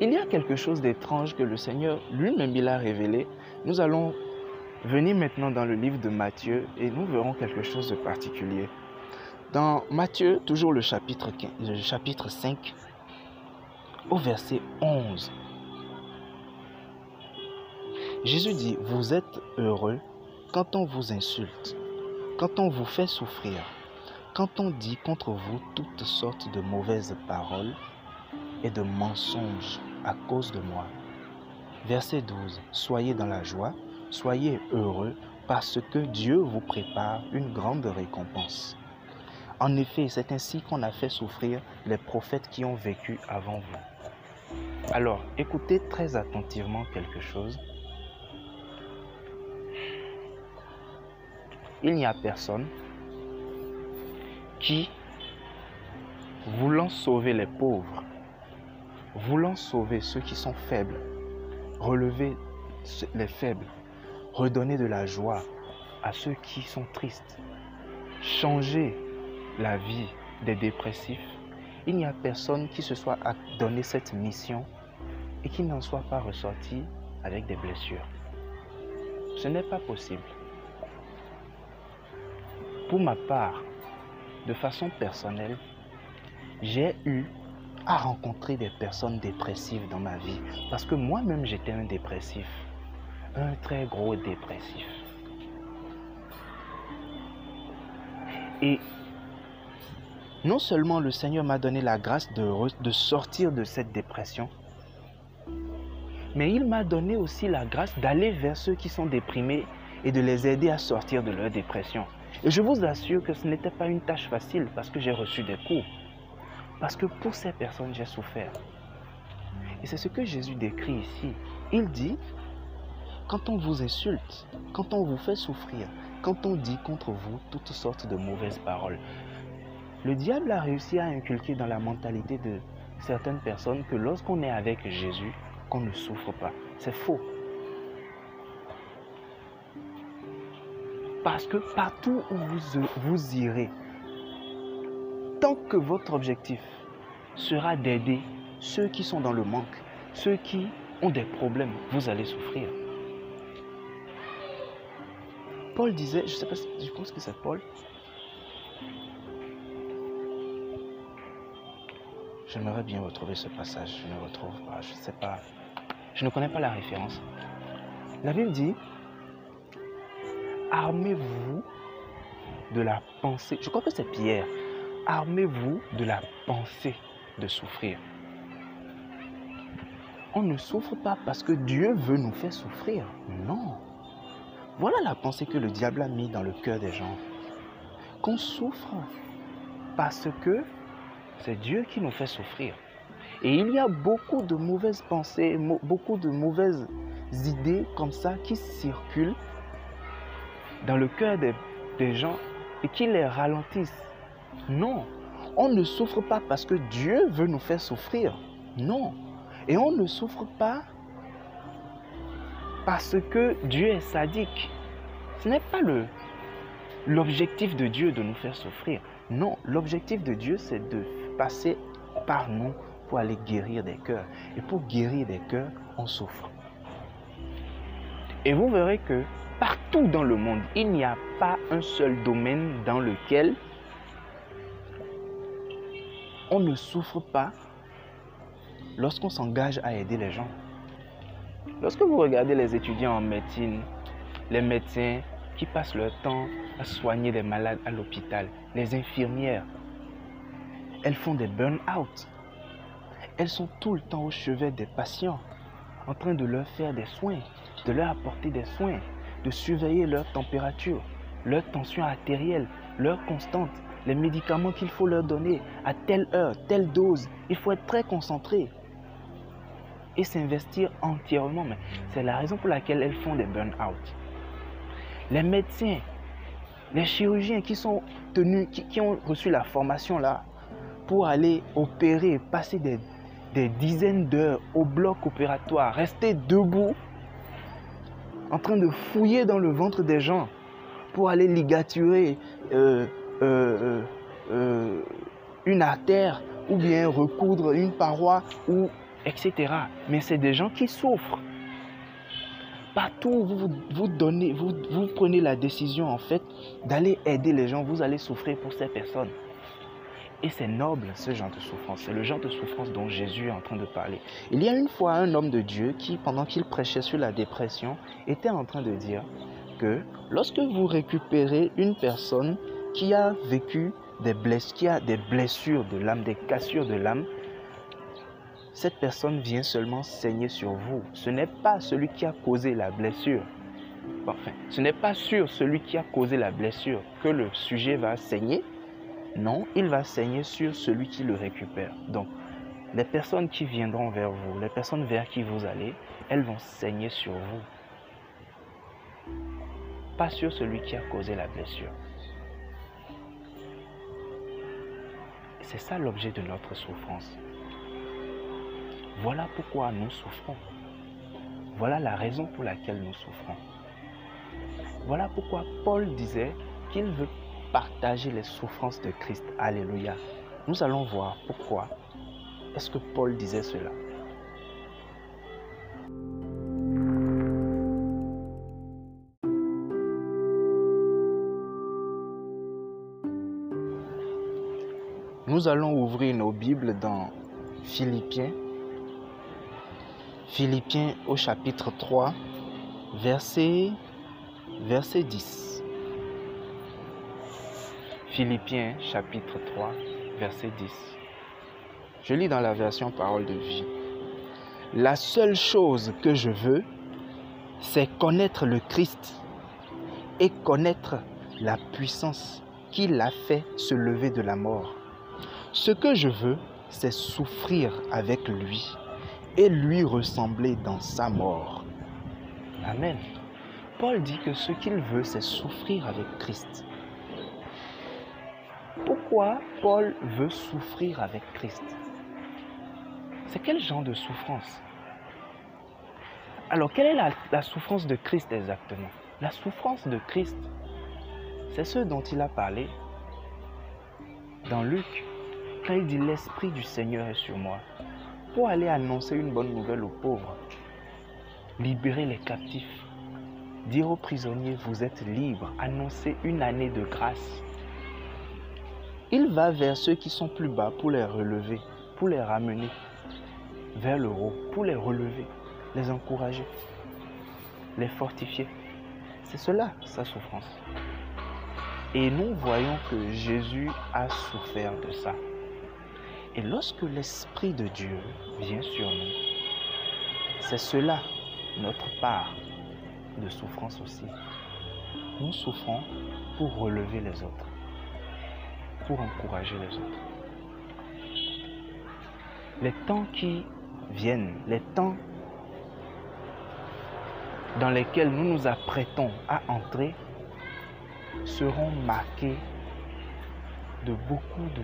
il 0.00 0.12
y 0.12 0.16
a 0.16 0.26
quelque 0.26 0.56
chose 0.56 0.80
d'étrange 0.80 1.34
que 1.34 1.42
le 1.42 1.56
Seigneur 1.56 2.00
lui-même 2.12 2.54
il 2.54 2.68
a 2.68 2.78
révélé. 2.78 3.26
Nous 3.64 3.80
allons 3.80 4.14
venir 4.84 5.16
maintenant 5.16 5.50
dans 5.50 5.64
le 5.64 5.74
livre 5.74 5.98
de 6.00 6.08
Matthieu 6.08 6.66
et 6.78 6.90
nous 6.90 7.04
verrons 7.06 7.34
quelque 7.34 7.62
chose 7.62 7.90
de 7.90 7.96
particulier. 7.96 8.68
Dans 9.52 9.84
Matthieu, 9.90 10.40
toujours 10.46 10.72
le 10.72 10.80
chapitre, 10.80 11.30
15, 11.30 11.50
le 11.60 11.76
chapitre 11.76 12.30
5, 12.30 12.74
au 14.08 14.16
verset 14.16 14.62
11, 14.80 15.30
Jésus 18.24 18.54
dit, 18.54 18.78
vous 18.80 19.12
êtes 19.12 19.42
heureux 19.58 20.00
quand 20.54 20.74
on 20.74 20.86
vous 20.86 21.12
insulte, 21.12 21.76
quand 22.38 22.58
on 22.58 22.70
vous 22.70 22.86
fait 22.86 23.06
souffrir, 23.06 23.58
quand 24.32 24.58
on 24.58 24.70
dit 24.70 24.96
contre 25.04 25.32
vous 25.32 25.60
toutes 25.74 26.04
sortes 26.04 26.50
de 26.54 26.62
mauvaises 26.62 27.14
paroles 27.28 27.74
et 28.62 28.70
de 28.70 28.80
mensonges 28.80 29.80
à 30.06 30.14
cause 30.28 30.50
de 30.52 30.60
moi. 30.60 30.86
Verset 31.84 32.22
12. 32.22 32.58
Soyez 32.70 33.12
dans 33.12 33.26
la 33.26 33.42
joie, 33.42 33.74
soyez 34.08 34.60
heureux 34.72 35.14
parce 35.46 35.78
que 35.92 35.98
Dieu 35.98 36.36
vous 36.36 36.60
prépare 36.60 37.22
une 37.32 37.52
grande 37.52 37.84
récompense. 37.84 38.78
En 39.62 39.76
effet, 39.76 40.08
c'est 40.08 40.32
ainsi 40.32 40.60
qu'on 40.60 40.82
a 40.82 40.90
fait 40.90 41.08
souffrir 41.08 41.60
les 41.86 41.96
prophètes 41.96 42.48
qui 42.50 42.64
ont 42.64 42.74
vécu 42.74 43.20
avant 43.28 43.60
vous. 43.60 44.92
Alors, 44.92 45.22
écoutez 45.38 45.78
très 45.88 46.16
attentivement 46.16 46.84
quelque 46.92 47.20
chose. 47.20 47.56
Il 51.84 51.94
n'y 51.94 52.04
a 52.04 52.12
personne 52.12 52.66
qui, 54.58 54.90
voulant 56.58 56.88
sauver 56.88 57.32
les 57.32 57.46
pauvres, 57.46 58.02
voulant 59.14 59.54
sauver 59.54 60.00
ceux 60.00 60.22
qui 60.22 60.34
sont 60.34 60.54
faibles, 60.54 60.98
relever 61.78 62.36
les 63.14 63.28
faibles, 63.28 63.66
redonner 64.32 64.76
de 64.76 64.86
la 64.86 65.06
joie 65.06 65.44
à 66.02 66.12
ceux 66.12 66.34
qui 66.42 66.62
sont 66.62 66.86
tristes, 66.92 67.38
changer 68.22 68.96
la 69.58 69.76
vie 69.76 70.08
des 70.44 70.54
dépressifs, 70.54 71.18
il 71.86 71.96
n'y 71.96 72.04
a 72.04 72.12
personne 72.22 72.68
qui 72.68 72.82
se 72.82 72.94
soit 72.94 73.18
donné 73.58 73.82
cette 73.82 74.12
mission 74.12 74.64
et 75.44 75.48
qui 75.48 75.62
n'en 75.62 75.80
soit 75.80 76.04
pas 76.08 76.20
ressorti 76.20 76.82
avec 77.24 77.46
des 77.46 77.56
blessures. 77.56 78.06
Ce 79.36 79.48
n'est 79.48 79.62
pas 79.62 79.78
possible. 79.78 80.22
Pour 82.88 83.00
ma 83.00 83.16
part, 83.16 83.62
de 84.46 84.54
façon 84.54 84.90
personnelle, 84.98 85.56
j'ai 86.62 86.94
eu 87.04 87.24
à 87.86 87.96
rencontrer 87.96 88.56
des 88.56 88.70
personnes 88.78 89.18
dépressives 89.18 89.88
dans 89.90 89.98
ma 89.98 90.16
vie. 90.18 90.40
Parce 90.70 90.84
que 90.84 90.94
moi-même, 90.94 91.44
j'étais 91.46 91.72
un 91.72 91.84
dépressif. 91.84 92.46
Un 93.34 93.54
très 93.62 93.86
gros 93.86 94.14
dépressif. 94.14 94.86
Et 98.60 98.78
non 100.44 100.58
seulement 100.58 100.98
le 100.98 101.10
Seigneur 101.10 101.44
m'a 101.44 101.58
donné 101.58 101.80
la 101.80 101.98
grâce 101.98 102.28
de, 102.32 102.90
sortir 102.90 103.52
de 103.52 103.64
cette 103.64 103.92
dépression, 103.92 104.48
mais 106.34 106.52
il 106.52 106.64
m'a 106.64 106.82
donné 106.82 107.16
aussi 107.16 107.48
la 107.48 107.64
grâce 107.64 107.96
d'aller 108.00 108.32
vers 108.32 108.56
ceux 108.56 108.74
qui 108.74 108.88
sont 108.88 109.06
déprimés 109.06 109.64
et 110.04 110.10
de 110.10 110.20
les 110.20 110.46
aider 110.46 110.70
à 110.70 110.78
sortir 110.78 111.22
de 111.22 111.30
leur 111.30 111.50
dépression. 111.50 112.06
Et 112.42 112.50
je 112.50 112.62
vous 112.62 112.84
assure 112.84 113.22
que 113.22 113.34
ce 113.34 113.46
n'était 113.46 113.70
pas 113.70 113.86
une 113.86 114.00
tâche 114.00 114.28
facile 114.28 114.66
parce 114.74 114.90
que 114.90 114.98
j'ai 114.98 115.12
reçu 115.12 115.42
des 115.42 115.56
coups. 115.68 115.84
Parce 116.80 116.96
que 116.96 117.06
pour 117.06 117.34
ces 117.34 117.52
personnes, 117.52 117.94
j'ai 117.94 118.06
souffert. 118.06 118.50
Et 119.82 119.86
c'est 119.86 119.96
ce 119.96 120.08
que 120.08 120.24
Jésus 120.24 120.54
décrit 120.54 121.00
ici. 121.00 121.32
Il 121.72 121.88
dit, 121.90 122.16
quand 123.28 123.48
on 123.48 123.58
vous 123.58 123.82
insulte, 123.82 124.46
quand 124.72 124.92
on 124.92 125.04
vous 125.04 125.18
fait 125.18 125.36
souffrir, 125.36 125.86
quand 126.22 126.46
on 126.46 126.56
dit 126.56 126.78
contre 126.84 127.12
vous 127.12 127.38
toutes 127.50 127.68
sortes 127.68 128.06
de 128.06 128.16
mauvaises 128.16 128.58
paroles, 128.58 128.98
le 130.04 130.14
diable 130.14 130.50
a 130.50 130.60
réussi 130.60 130.98
à 130.98 131.04
inculquer 131.04 131.54
dans 131.54 131.66
la 131.66 131.78
mentalité 131.78 132.38
de 132.38 132.58
certaines 132.98 133.38
personnes 133.38 133.84
que 133.88 133.96
lorsqu'on 133.96 134.42
est 134.42 134.50
avec 134.50 134.88
Jésus, 134.88 135.32
qu'on 135.70 135.80
ne 135.80 135.92
souffre 135.92 136.32
pas. 136.32 136.50
C'est 136.78 136.94
faux. 136.94 137.20
Parce 141.22 141.46
que 141.46 141.58
partout 141.74 142.22
où 142.30 142.36
vous, 143.02 143.36
irez, 143.36 143.70
tant 145.40 145.54
que 145.54 145.76
votre 145.76 146.14
objectif 146.14 146.60
sera 147.36 147.76
d'aider 147.76 148.20
ceux 148.58 148.88
qui 148.88 149.04
sont 149.04 149.20
dans 149.20 149.32
le 149.32 149.44
manque, 149.44 149.82
ceux 150.14 150.36
qui 150.36 150.66
ont 151.00 151.10
des 151.10 151.24
problèmes, 151.24 151.72
vous 151.92 152.08
allez 152.08 152.24
souffrir. 152.24 152.68
Paul 155.76 155.94
disait, 155.94 156.22
je 156.26 156.34
sais 156.34 156.46
pas, 156.46 156.54
je 156.54 156.90
pense 156.90 157.12
que 157.12 157.20
c'est 157.20 157.34
Paul. 157.40 157.60
J'aimerais 162.52 162.82
bien 162.82 163.00
retrouver 163.00 163.34
ce 163.34 163.48
passage, 163.48 164.02
je 164.02 164.14
ne 164.14 164.20
retrouve 164.20 164.60
pas, 164.66 164.80
je 164.82 164.90
ne 164.90 164.96
sais 164.96 165.12
pas. 165.12 165.38
Je 166.14 166.24
ne 166.24 166.30
connais 166.30 166.48
pas 166.48 166.60
la 166.60 166.70
référence. 166.70 167.22
La 168.24 168.32
Bible 168.32 168.52
dit, 168.52 168.74
armez-vous 170.70 171.62
de 172.74 172.80
la 172.82 173.00
pensée. 173.22 173.58
Je 173.60 173.70
crois 173.70 173.80
que 173.80 173.90
c'est 173.90 174.10
Pierre 174.10 174.46
armez-vous 175.06 175.80
de 175.98 176.04
la 176.04 176.20
pensée 176.46 176.94
de 177.38 177.46
souffrir. 177.46 177.98
On 180.34 180.42
ne 180.42 180.56
souffre 180.56 180.94
pas 180.94 181.18
parce 181.26 181.42
que 181.42 181.52
Dieu 181.52 181.92
veut 181.94 182.16
nous 182.16 182.32
faire 182.32 182.52
souffrir. 182.52 183.04
Non. 183.46 183.76
Voilà 184.78 184.96
la 185.02 185.14
pensée 185.14 185.44
que 185.44 185.58
le 185.58 185.70
diable 185.70 186.02
a 186.02 186.08
mis 186.08 186.28
dans 186.28 186.42
le 186.42 186.52
cœur 186.52 186.78
des 186.78 186.92
gens. 186.92 187.16
Qu'on 188.22 188.38
souffre 188.38 188.94
parce 189.96 190.28
que 190.42 190.64
c'est 191.44 191.58
Dieu 191.60 191.84
qui 191.88 192.00
nous 192.00 192.10
fait 192.10 192.26
souffrir. 192.26 192.74
Et 193.42 193.54
il 193.54 193.72
y 193.72 193.78
a 193.78 193.88
beaucoup 193.88 194.42
de 194.42 194.54
mauvaises 194.54 195.02
pensées, 195.02 195.58
beaucoup 195.82 196.16
de 196.16 196.28
mauvaises 196.28 196.86
idées 197.32 197.84
comme 197.96 198.12
ça 198.12 198.34
qui 198.44 198.54
circulent 198.54 199.34
dans 200.86 200.96
le 200.96 201.08
cœur 201.08 201.38
des, 201.38 202.14
gens 202.14 202.36
et 202.82 202.88
qui 202.88 203.06
les 203.06 203.24
ralentissent 203.24 204.02
non. 204.68 205.04
On 205.56 205.68
ne 205.68 205.82
souffre 205.82 206.20
pas 206.20 206.40
parce 206.48 206.64
que 206.64 206.74
Dieu 206.90 207.28
veut 207.30 207.46
nous 207.46 207.58
faire 207.58 207.80
souffrir. 207.80 208.38
Non. 208.76 209.12
Et 209.68 209.76
on 209.76 209.90
ne 209.92 210.06
souffre 210.06 210.46
pas 210.58 210.82
parce 212.86 213.16
que 213.30 213.56
Dieu 213.66 213.88
est 213.88 214.00
sadique. 214.00 214.70
Ce 215.40 215.48
n'est 215.48 215.60
pas 215.60 215.80
l'objectif 217.06 217.74
de 217.76 217.86
Dieu 217.86 218.12
de 218.12 218.22
nous 218.22 218.34
faire 218.34 218.54
souffrir. 218.54 219.00
Non, 219.30 219.56
l'objectif 219.64 220.22
de 220.22 220.34
Dieu 220.34 220.58
c'est 220.58 220.88
de 220.88 221.04
passer 221.42 221.76
par 222.24 222.48
nous 222.48 222.72
pour 223.08 223.18
aller 223.18 223.36
guérir 223.44 223.82
des 223.82 223.96
cœurs. 223.96 224.26
Et 224.56 224.60
pour 224.60 224.80
guérir 224.82 225.26
des 225.26 225.40
cœurs, 225.50 225.72
on 225.98 226.06
souffre. 226.06 226.48
Et 228.44 228.52
vous 228.52 228.68
verrez 228.68 228.98
que 228.98 229.24
partout 229.58 230.06
dans 230.06 230.22
le 230.22 230.36
monde, 230.36 230.60
il 230.76 230.88
n'y 230.92 231.02
a 231.02 231.16
pas 231.40 231.56
un 231.72 231.80
seul 231.80 232.22
domaine 232.22 232.84
dans 232.86 233.00
lequel 233.00 233.56
on 236.52 236.60
ne 236.60 236.76
souffre 236.76 237.18
pas 237.18 237.50
lorsqu'on 238.96 239.30
s'engage 239.30 239.80
à 239.82 239.94
aider 239.94 240.16
les 240.16 240.30
gens. 240.30 240.48
Lorsque 241.80 242.02
vous 242.02 242.18
regardez 242.18 242.54
les 242.54 242.76
étudiants 242.76 243.16
en 243.16 243.20
médecine, 243.20 243.80
les 244.48 244.62
médecins 244.62 245.22
qui 245.56 245.66
passent 245.66 245.96
leur 245.96 246.12
temps 246.22 246.46
à 246.78 246.84
soigner 246.84 247.32
les 247.32 247.42
malades 247.42 247.80
à 247.84 247.90
l'hôpital, 247.90 248.46
les 248.76 248.94
infirmières, 248.94 249.64
elles 251.04 251.14
font 251.14 251.34
des 251.34 251.48
burn-out. 251.48 252.28
elles 253.38 253.48
sont 253.48 253.68
tout 253.80 253.94
le 253.94 254.00
temps 254.00 254.24
au 254.24 254.30
chevet 254.30 254.70
des 254.70 254.86
patients, 254.86 255.40
en 256.06 256.14
train 256.14 256.34
de 256.34 256.44
leur 256.44 256.66
faire 256.68 256.92
des 256.92 257.06
soins, 257.06 257.40
de 257.86 257.92
leur 257.92 258.10
apporter 258.10 258.50
des 258.50 258.64
soins, 258.64 259.00
de 259.44 259.50
surveiller 259.50 260.06
leur 260.06 260.30
température, 260.32 261.02
leur 261.44 261.64
tension 261.70 262.04
artérielle, 262.04 262.68
leur 262.98 263.24
constante, 263.24 263.70
les 264.06 264.14
médicaments 264.14 264.72
qu'il 264.72 264.88
faut 264.88 265.06
leur 265.06 265.24
donner 265.24 265.60
à 265.84 265.94
telle 265.94 266.28
heure, 266.34 266.54
telle 266.66 266.90
dose. 266.90 267.28
Il 267.48 267.56
faut 267.56 267.72
être 267.72 267.86
très 267.86 268.02
concentré 268.02 268.68
et 270.16 270.24
s'investir 270.24 270.90
entièrement. 271.00 271.64
Mais 271.64 271.78
c'est 272.10 272.22
la 272.22 272.36
raison 272.38 272.56
pour 272.56 272.68
laquelle 272.68 273.02
elles 273.02 273.14
font 273.14 273.34
des 273.34 273.46
burn-out. 273.46 274.14
Les 275.30 275.42
médecins, 275.42 275.98
les 276.94 277.04
chirurgiens 277.04 277.60
qui 277.60 277.74
sont 277.74 278.02
tenus, 278.34 278.68
qui, 278.70 279.00
ont 279.00 279.18
reçu 279.26 279.50
la 279.50 279.64
formation 279.64 280.18
là 280.18 280.44
pour 281.12 281.26
aller 281.26 281.62
opérer, 281.76 282.40
passer 282.50 282.78
des, 282.78 282.98
des 283.54 283.68
dizaines 283.68 284.30
d'heures 284.30 284.60
au 284.74 284.86
bloc 284.86 285.18
opératoire, 285.26 285.92
rester 285.92 286.32
debout, 286.32 286.94
en 288.50 288.58
train 288.58 288.78
de 288.78 288.88
fouiller 288.88 289.44
dans 289.44 289.58
le 289.58 289.70
ventre 289.70 290.02
des 290.02 290.20
gens 290.20 290.48
pour 291.12 291.28
aller 291.28 291.46
ligaturer 291.46 292.38
euh, 292.72 293.04
euh, 293.42 294.00
euh, 294.50 295.02
une 295.66 295.82
artère 295.82 296.40
ou 296.70 296.78
bien 296.78 297.06
recoudre 297.08 297.72
une 297.72 297.92
paroi 297.92 298.42
ou 298.66 298.88
etc. 299.26 299.70
Mais 300.08 300.22
c'est 300.22 300.38
des 300.38 300.54
gens 300.54 300.70
qui 300.70 300.88
souffrent. 300.88 301.38
Partout 302.94 303.44
vous, 303.44 303.68
vous, 303.90 304.08
donnez, 304.08 304.54
vous, 304.54 304.72
vous 304.90 305.08
prenez 305.14 305.42
la 305.42 305.56
décision 305.56 306.08
en 306.08 306.16
fait 306.16 306.40
d'aller 306.86 307.18
aider 307.26 307.52
les 307.52 307.68
gens, 307.68 307.82
vous 307.82 308.00
allez 308.00 308.16
souffrir 308.16 308.56
pour 308.56 308.72
ces 308.72 308.86
personnes. 308.86 309.28
Et 310.44 310.48
c'est 310.48 310.66
noble 310.66 311.06
ce 311.14 311.32
genre 311.32 311.50
de 311.50 311.60
souffrance. 311.60 312.00
C'est 312.00 312.12
le 312.12 312.24
genre 312.24 312.40
de 312.40 312.48
souffrance 312.48 312.90
dont 312.90 313.08
Jésus 313.08 313.48
est 313.48 313.52
en 313.52 313.60
train 313.60 313.76
de 313.76 313.84
parler. 313.84 314.20
Il 314.50 314.62
y 314.62 314.68
a 314.68 314.76
une 314.76 314.88
fois 314.88 315.12
un 315.12 315.34
homme 315.34 315.50
de 315.50 315.60
Dieu 315.60 315.94
qui, 315.98 316.16
pendant 316.16 316.44
qu'il 316.44 316.64
prêchait 316.64 317.02
sur 317.02 317.18
la 317.18 317.30
dépression, 317.30 317.96
était 318.26 318.50
en 318.50 318.64
train 318.64 318.82
de 318.82 318.94
dire 318.96 319.22
que 319.78 320.00
lorsque 320.30 320.58
vous 320.58 320.86
récupérez 320.86 321.70
une 321.76 321.94
personne 321.94 322.56
qui 322.92 323.14
a 323.14 323.34
vécu 323.46 323.92
des 324.24 324.34
blessures, 324.34 324.74
qui 324.74 324.88
a 324.88 325.00
des 325.00 325.16
blessures 325.16 325.84
de 325.84 325.96
l'âme, 325.96 326.24
des 326.24 326.34
cassures 326.34 326.86
de 326.86 326.94
l'âme, 326.94 327.24
cette 328.72 328.98
personne 329.00 329.40
vient 329.40 329.62
seulement 329.62 330.02
saigner 330.02 330.48
sur 330.48 330.72
vous. 330.72 331.02
Ce 331.12 331.30
n'est 331.30 331.46
pas 331.46 331.78
celui 331.78 332.08
qui 332.08 332.26
a 332.26 332.32
causé 332.44 332.74
la 332.74 332.90
blessure. 332.90 333.42
Enfin, 334.26 334.52
ce 334.70 334.80
n'est 334.80 334.92
pas 334.92 335.14
sur 335.14 335.48
celui 335.50 335.80
qui 335.80 335.96
a 335.98 336.02
causé 336.02 336.36
la 336.36 336.50
blessure 336.50 337.00
que 337.22 337.28
le 337.28 337.48
sujet 337.52 337.96
va 337.96 338.16
saigner. 338.16 338.64
Non, 339.36 339.66
il 339.74 339.86
va 339.86 340.04
saigner 340.04 340.42
sur 340.42 340.74
celui 340.74 341.08
qui 341.08 341.24
le 341.24 341.34
récupère. 341.34 341.94
Donc, 342.08 342.28
les 342.94 343.04
personnes 343.04 343.48
qui 343.48 343.64
viendront 343.64 344.10
vers 344.10 344.30
vous, 344.30 344.60
les 344.60 344.68
personnes 344.68 345.04
vers 345.04 345.26
qui 345.28 345.42
vous 345.42 345.64
allez, 345.64 345.94
elles 346.28 346.42
vont 346.42 346.58
saigner 346.58 347.08
sur 347.08 347.32
vous. 347.32 347.62
Pas 350.18 350.28
sur 350.28 350.52
celui 350.52 350.82
qui 350.82 350.96
a 350.96 351.00
causé 351.00 351.34
la 351.34 351.46
blessure. 351.48 351.90
C'est 355.62 355.78
ça 355.78 355.96
l'objet 355.96 356.30
de 356.30 356.42
notre 356.42 356.74
souffrance. 356.74 357.38
Voilà 359.22 359.48
pourquoi 359.56 359.90
nous 359.92 360.10
souffrons. 360.10 360.56
Voilà 361.76 361.98
la 361.98 362.16
raison 362.16 362.44
pour 362.44 362.64
laquelle 362.64 363.02
nous 363.02 363.14
souffrons. 363.14 363.56
Voilà 365.06 365.30
pourquoi 365.34 365.64
Paul 365.84 366.14
disait 366.14 366.54
qu'il 366.92 367.06
veut 367.06 367.28
partager 367.72 368.30
les 368.30 368.42
souffrances 368.42 369.00
de 369.00 369.10
Christ. 369.10 369.44
Alléluia. 369.58 370.14
Nous 370.68 370.82
allons 370.82 371.04
voir 371.04 371.36
pourquoi 371.46 371.88
est-ce 372.76 372.90
que 372.90 372.98
Paul 373.14 373.36
disait 373.36 373.62
cela. 373.62 373.90
Nous 385.48 385.68
allons 385.68 386.00
ouvrir 386.00 386.34
nos 386.36 386.52
Bibles 386.52 386.98
dans 386.98 387.30
Philippiens. 387.84 388.52
Philippiens 390.46 391.14
au 391.26 391.36
chapitre 391.36 391.90
3, 391.98 392.32
verset, 393.22 393.90
verset 394.82 395.24
10. 395.24 395.71
Philippiens 398.32 398.94
chapitre 399.00 399.58
3, 399.74 399.92
verset 400.38 400.70
10. 400.76 400.90
Je 402.24 402.34
lis 402.34 402.48
dans 402.48 402.60
la 402.60 402.74
version 402.74 403.10
parole 403.10 403.46
de 403.46 403.54
vie. 403.54 403.84
La 404.94 405.16
seule 405.16 405.56
chose 405.56 406.12
que 406.22 406.34
je 406.34 406.50
veux, 406.50 406.84
c'est 407.80 408.08
connaître 408.18 408.66
le 408.66 408.80
Christ 408.80 409.42
et 410.40 410.50
connaître 410.64 411.16
la 411.60 411.76
puissance 411.92 412.62
qui 412.90 413.06
l'a 413.06 413.30
fait 413.46 413.64
se 413.76 413.94
lever 413.94 414.30
de 414.30 414.42
la 414.42 414.56
mort 414.56 414.94
ce 415.72 415.90
que 415.90 416.14
je 416.14 416.28
veux, 416.28 416.58
c'est 416.90 417.10
souffrir 417.10 417.92
avec 418.10 418.46
lui 418.46 418.86
et 419.56 419.68
lui 419.68 420.02
ressembler 420.02 420.76
dans 420.76 421.00
sa 421.00 421.30
mort. 421.30 421.84
Amen. 422.84 423.16
Paul 423.98 424.22
dit 424.22 424.38
que 424.44 424.52
ce 424.52 424.72
qu'il 424.72 424.96
veut, 424.96 425.24
c'est 425.24 425.42
souffrir 425.42 426.06
avec 426.06 426.26
Christ. 426.38 426.84
Pourquoi 429.06 429.58
Paul 429.80 430.14
veut 430.22 430.50
souffrir 430.50 431.22
avec 431.22 431.42
Christ? 431.54 431.82
C'est 433.46 433.60
quel 433.60 433.80
genre 433.80 434.02
de 434.02 434.12
souffrance? 434.12 434.82
Alors, 436.68 436.92
quelle 436.92 437.06
est 437.06 437.32
la, 437.52 437.62
souffrance 437.62 438.06
de 438.06 438.16
Christ 438.16 438.52
exactement? 438.52 439.08
La 439.40 439.50
souffrance 439.50 440.06
de 440.06 440.18
Christ, 440.28 440.56
c'est 441.70 441.84
ce 441.84 442.00
dont 442.00 442.20
il 442.20 442.40
a 442.42 442.48
parlé 442.48 442.86
dans 444.68 444.82
Luc 444.82 445.24
quand 445.86 445.94
il 445.94 446.06
dit 446.06 446.18
l'Esprit 446.18 446.70
du 446.70 446.82
Seigneur 446.82 447.26
est 447.28 447.34
sur 447.34 447.56
moi, 447.56 447.78
pour 448.54 448.68
aller 448.68 448.88
annoncer 448.88 449.36
une 449.36 449.52
bonne 449.52 449.72
nouvelle 449.74 450.04
aux 450.04 450.08
pauvres, 450.20 450.54
libérer 451.80 452.26
les 452.26 452.38
captifs, 452.38 453.06
dire 453.86 454.10
aux 454.10 454.16
prisonniers, 454.16 454.76
vous 454.86 455.02
êtes 455.02 455.26
libres, 455.26 455.72
annoncer 455.78 456.36
une 456.44 456.62
année 456.62 456.90
de 456.90 457.04
grâce. 457.04 457.62
Il 459.34 459.46
va 459.46 459.70
vers 459.70 459.96
ceux 459.96 460.14
qui 460.14 460.28
sont 460.28 460.46
plus 460.46 460.68
bas 460.68 460.92
pour 461.00 461.10
les 461.10 461.24
relever, 461.24 461.80
pour 462.16 462.28
les 462.28 462.42
ramener 462.42 462.90
vers 463.96 464.18
le 464.18 464.28
haut, 464.28 464.52
pour 464.74 464.84
les 464.84 464.94
relever, 464.94 465.46
les 465.94 466.10
encourager, 466.10 466.66
les 467.96 468.08
fortifier. 468.08 468.68
C'est 469.44 469.56
cela, 469.56 469.92
sa 470.04 470.26
souffrance. 470.26 470.68
Et 472.14 472.30
nous 472.30 472.54
voyons 472.56 472.98
que 473.10 473.32
Jésus 473.32 473.90
a 474.12 474.28
souffert 474.28 474.92
de 475.00 475.10
ça. 475.12 475.34
Et 476.54 476.60
lorsque 476.60 477.00
l'Esprit 477.00 477.72
de 477.72 477.88
Dieu 477.88 478.18
vient 478.60 478.82
sur 478.82 479.06
nous, 479.06 479.32
c'est 480.60 480.76
cela 480.76 481.20
notre 481.80 482.20
part 482.20 482.52
de 483.38 483.48
souffrance 483.48 483.98
aussi. 484.02 484.26
Nous 485.40 485.54
souffrons 485.54 486.02
pour 486.58 486.76
relever 486.76 487.20
les 487.20 487.42
autres, 487.42 487.71
pour 489.06 489.20
encourager 489.20 489.76
les 489.78 489.96
autres. 489.96 490.18
Les 492.80 492.92
temps 493.06 493.26
qui 493.32 493.64
viennent, 494.10 494.60
les 494.66 494.80
temps 494.94 495.16
dans 497.80 497.90
lesquels 497.90 498.30
nous 498.30 498.52
nous 498.52 498.66
apprêtons 498.66 499.30
à 499.48 499.62
entrer 499.68 500.14
seront 501.44 501.90
marqués 502.04 502.56
de 504.04 504.14
beaucoup 504.28 504.68
de 504.76 504.82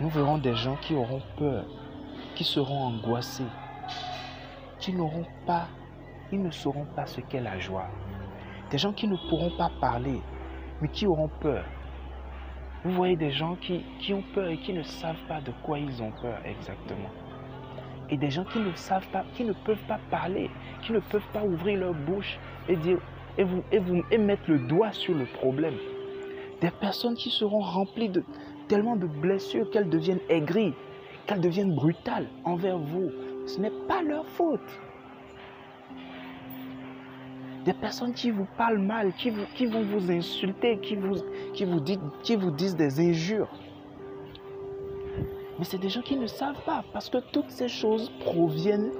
nous 0.00 0.08
verrons 0.10 0.38
des 0.38 0.54
gens 0.54 0.76
qui 0.76 0.94
auront 0.94 1.22
peur, 1.38 1.64
qui 2.34 2.44
seront 2.44 2.84
angoissés, 2.84 3.46
qui 4.78 4.92
n'auront 4.92 5.26
pas, 5.46 5.68
ils 6.32 6.42
ne 6.42 6.50
sauront 6.50 6.86
pas 6.96 7.06
ce 7.06 7.20
qu'est 7.20 7.40
la 7.40 7.58
joie. 7.58 7.86
Des 8.70 8.76
gens 8.78 8.92
qui 8.92 9.08
ne 9.08 9.16
pourront 9.30 9.56
pas 9.56 9.70
parler, 9.80 10.20
mais 10.80 10.88
qui 10.88 11.06
auront 11.06 11.30
peur. 11.40 11.64
Vous 12.84 12.92
voyez 12.92 13.16
des 13.16 13.30
gens 13.30 13.56
qui, 13.56 14.14
ont 14.14 14.22
peur 14.34 14.48
et 14.48 14.58
qui 14.58 14.72
ne 14.72 14.82
savent 14.82 15.22
pas 15.26 15.40
de 15.40 15.52
quoi 15.64 15.78
ils 15.78 16.02
ont 16.02 16.12
peur 16.12 16.38
exactement. 16.44 17.10
Et 18.08 18.16
des 18.16 18.30
gens 18.30 18.44
qui 18.44 18.60
ne 18.60 18.72
savent 18.74 19.08
pas, 19.08 19.24
qui 19.34 19.44
ne 19.44 19.52
peuvent 19.52 19.84
pas 19.86 19.98
parler, 20.10 20.50
qui 20.82 20.92
ne 20.92 21.00
peuvent 21.00 21.28
pas 21.32 21.42
ouvrir 21.42 21.80
leur 21.80 21.94
bouche 21.94 22.38
et 22.68 22.76
dire 22.76 22.98
et 23.36 23.44
vous, 23.44 23.62
et 23.72 23.78
vous 23.78 24.02
et 24.10 24.18
mettre 24.18 24.44
le 24.48 24.60
doigt 24.60 24.92
sur 24.92 25.14
le 25.14 25.26
problème. 25.26 25.74
Des 26.60 26.70
personnes 26.70 27.14
qui 27.14 27.30
seront 27.30 27.60
remplies 27.60 28.08
de, 28.08 28.24
tellement 28.68 28.96
de 28.96 29.06
blessures 29.06 29.70
qu'elles 29.70 29.90
deviennent 29.90 30.20
aigries, 30.28 30.74
qu'elles 31.26 31.40
deviennent 31.40 31.74
brutales 31.74 32.28
envers 32.44 32.78
vous. 32.78 33.10
Ce 33.46 33.60
n'est 33.60 33.72
pas 33.86 34.02
leur 34.02 34.26
faute. 34.26 34.80
Des 37.68 37.74
personnes 37.74 38.14
qui 38.14 38.30
vous 38.30 38.46
parlent 38.56 38.78
mal, 38.78 39.12
qui, 39.12 39.30
qui 39.54 39.66
vont 39.66 39.82
vous 39.82 40.10
insulter, 40.10 40.78
qui 40.78 40.96
vous, 40.96 41.16
qui, 41.52 41.66
vous 41.66 41.80
disent, 41.80 42.00
qui 42.22 42.34
vous 42.34 42.50
disent 42.50 42.76
des 42.76 42.98
injures. 42.98 43.50
Mais 45.58 45.66
c'est 45.66 45.76
des 45.76 45.90
gens 45.90 46.00
qui 46.00 46.16
ne 46.16 46.26
savent 46.26 46.64
pas 46.64 46.82
parce 46.94 47.10
que 47.10 47.18
toutes 47.30 47.50
ces 47.50 47.68
choses 47.68 48.10
proviennent 48.20 48.90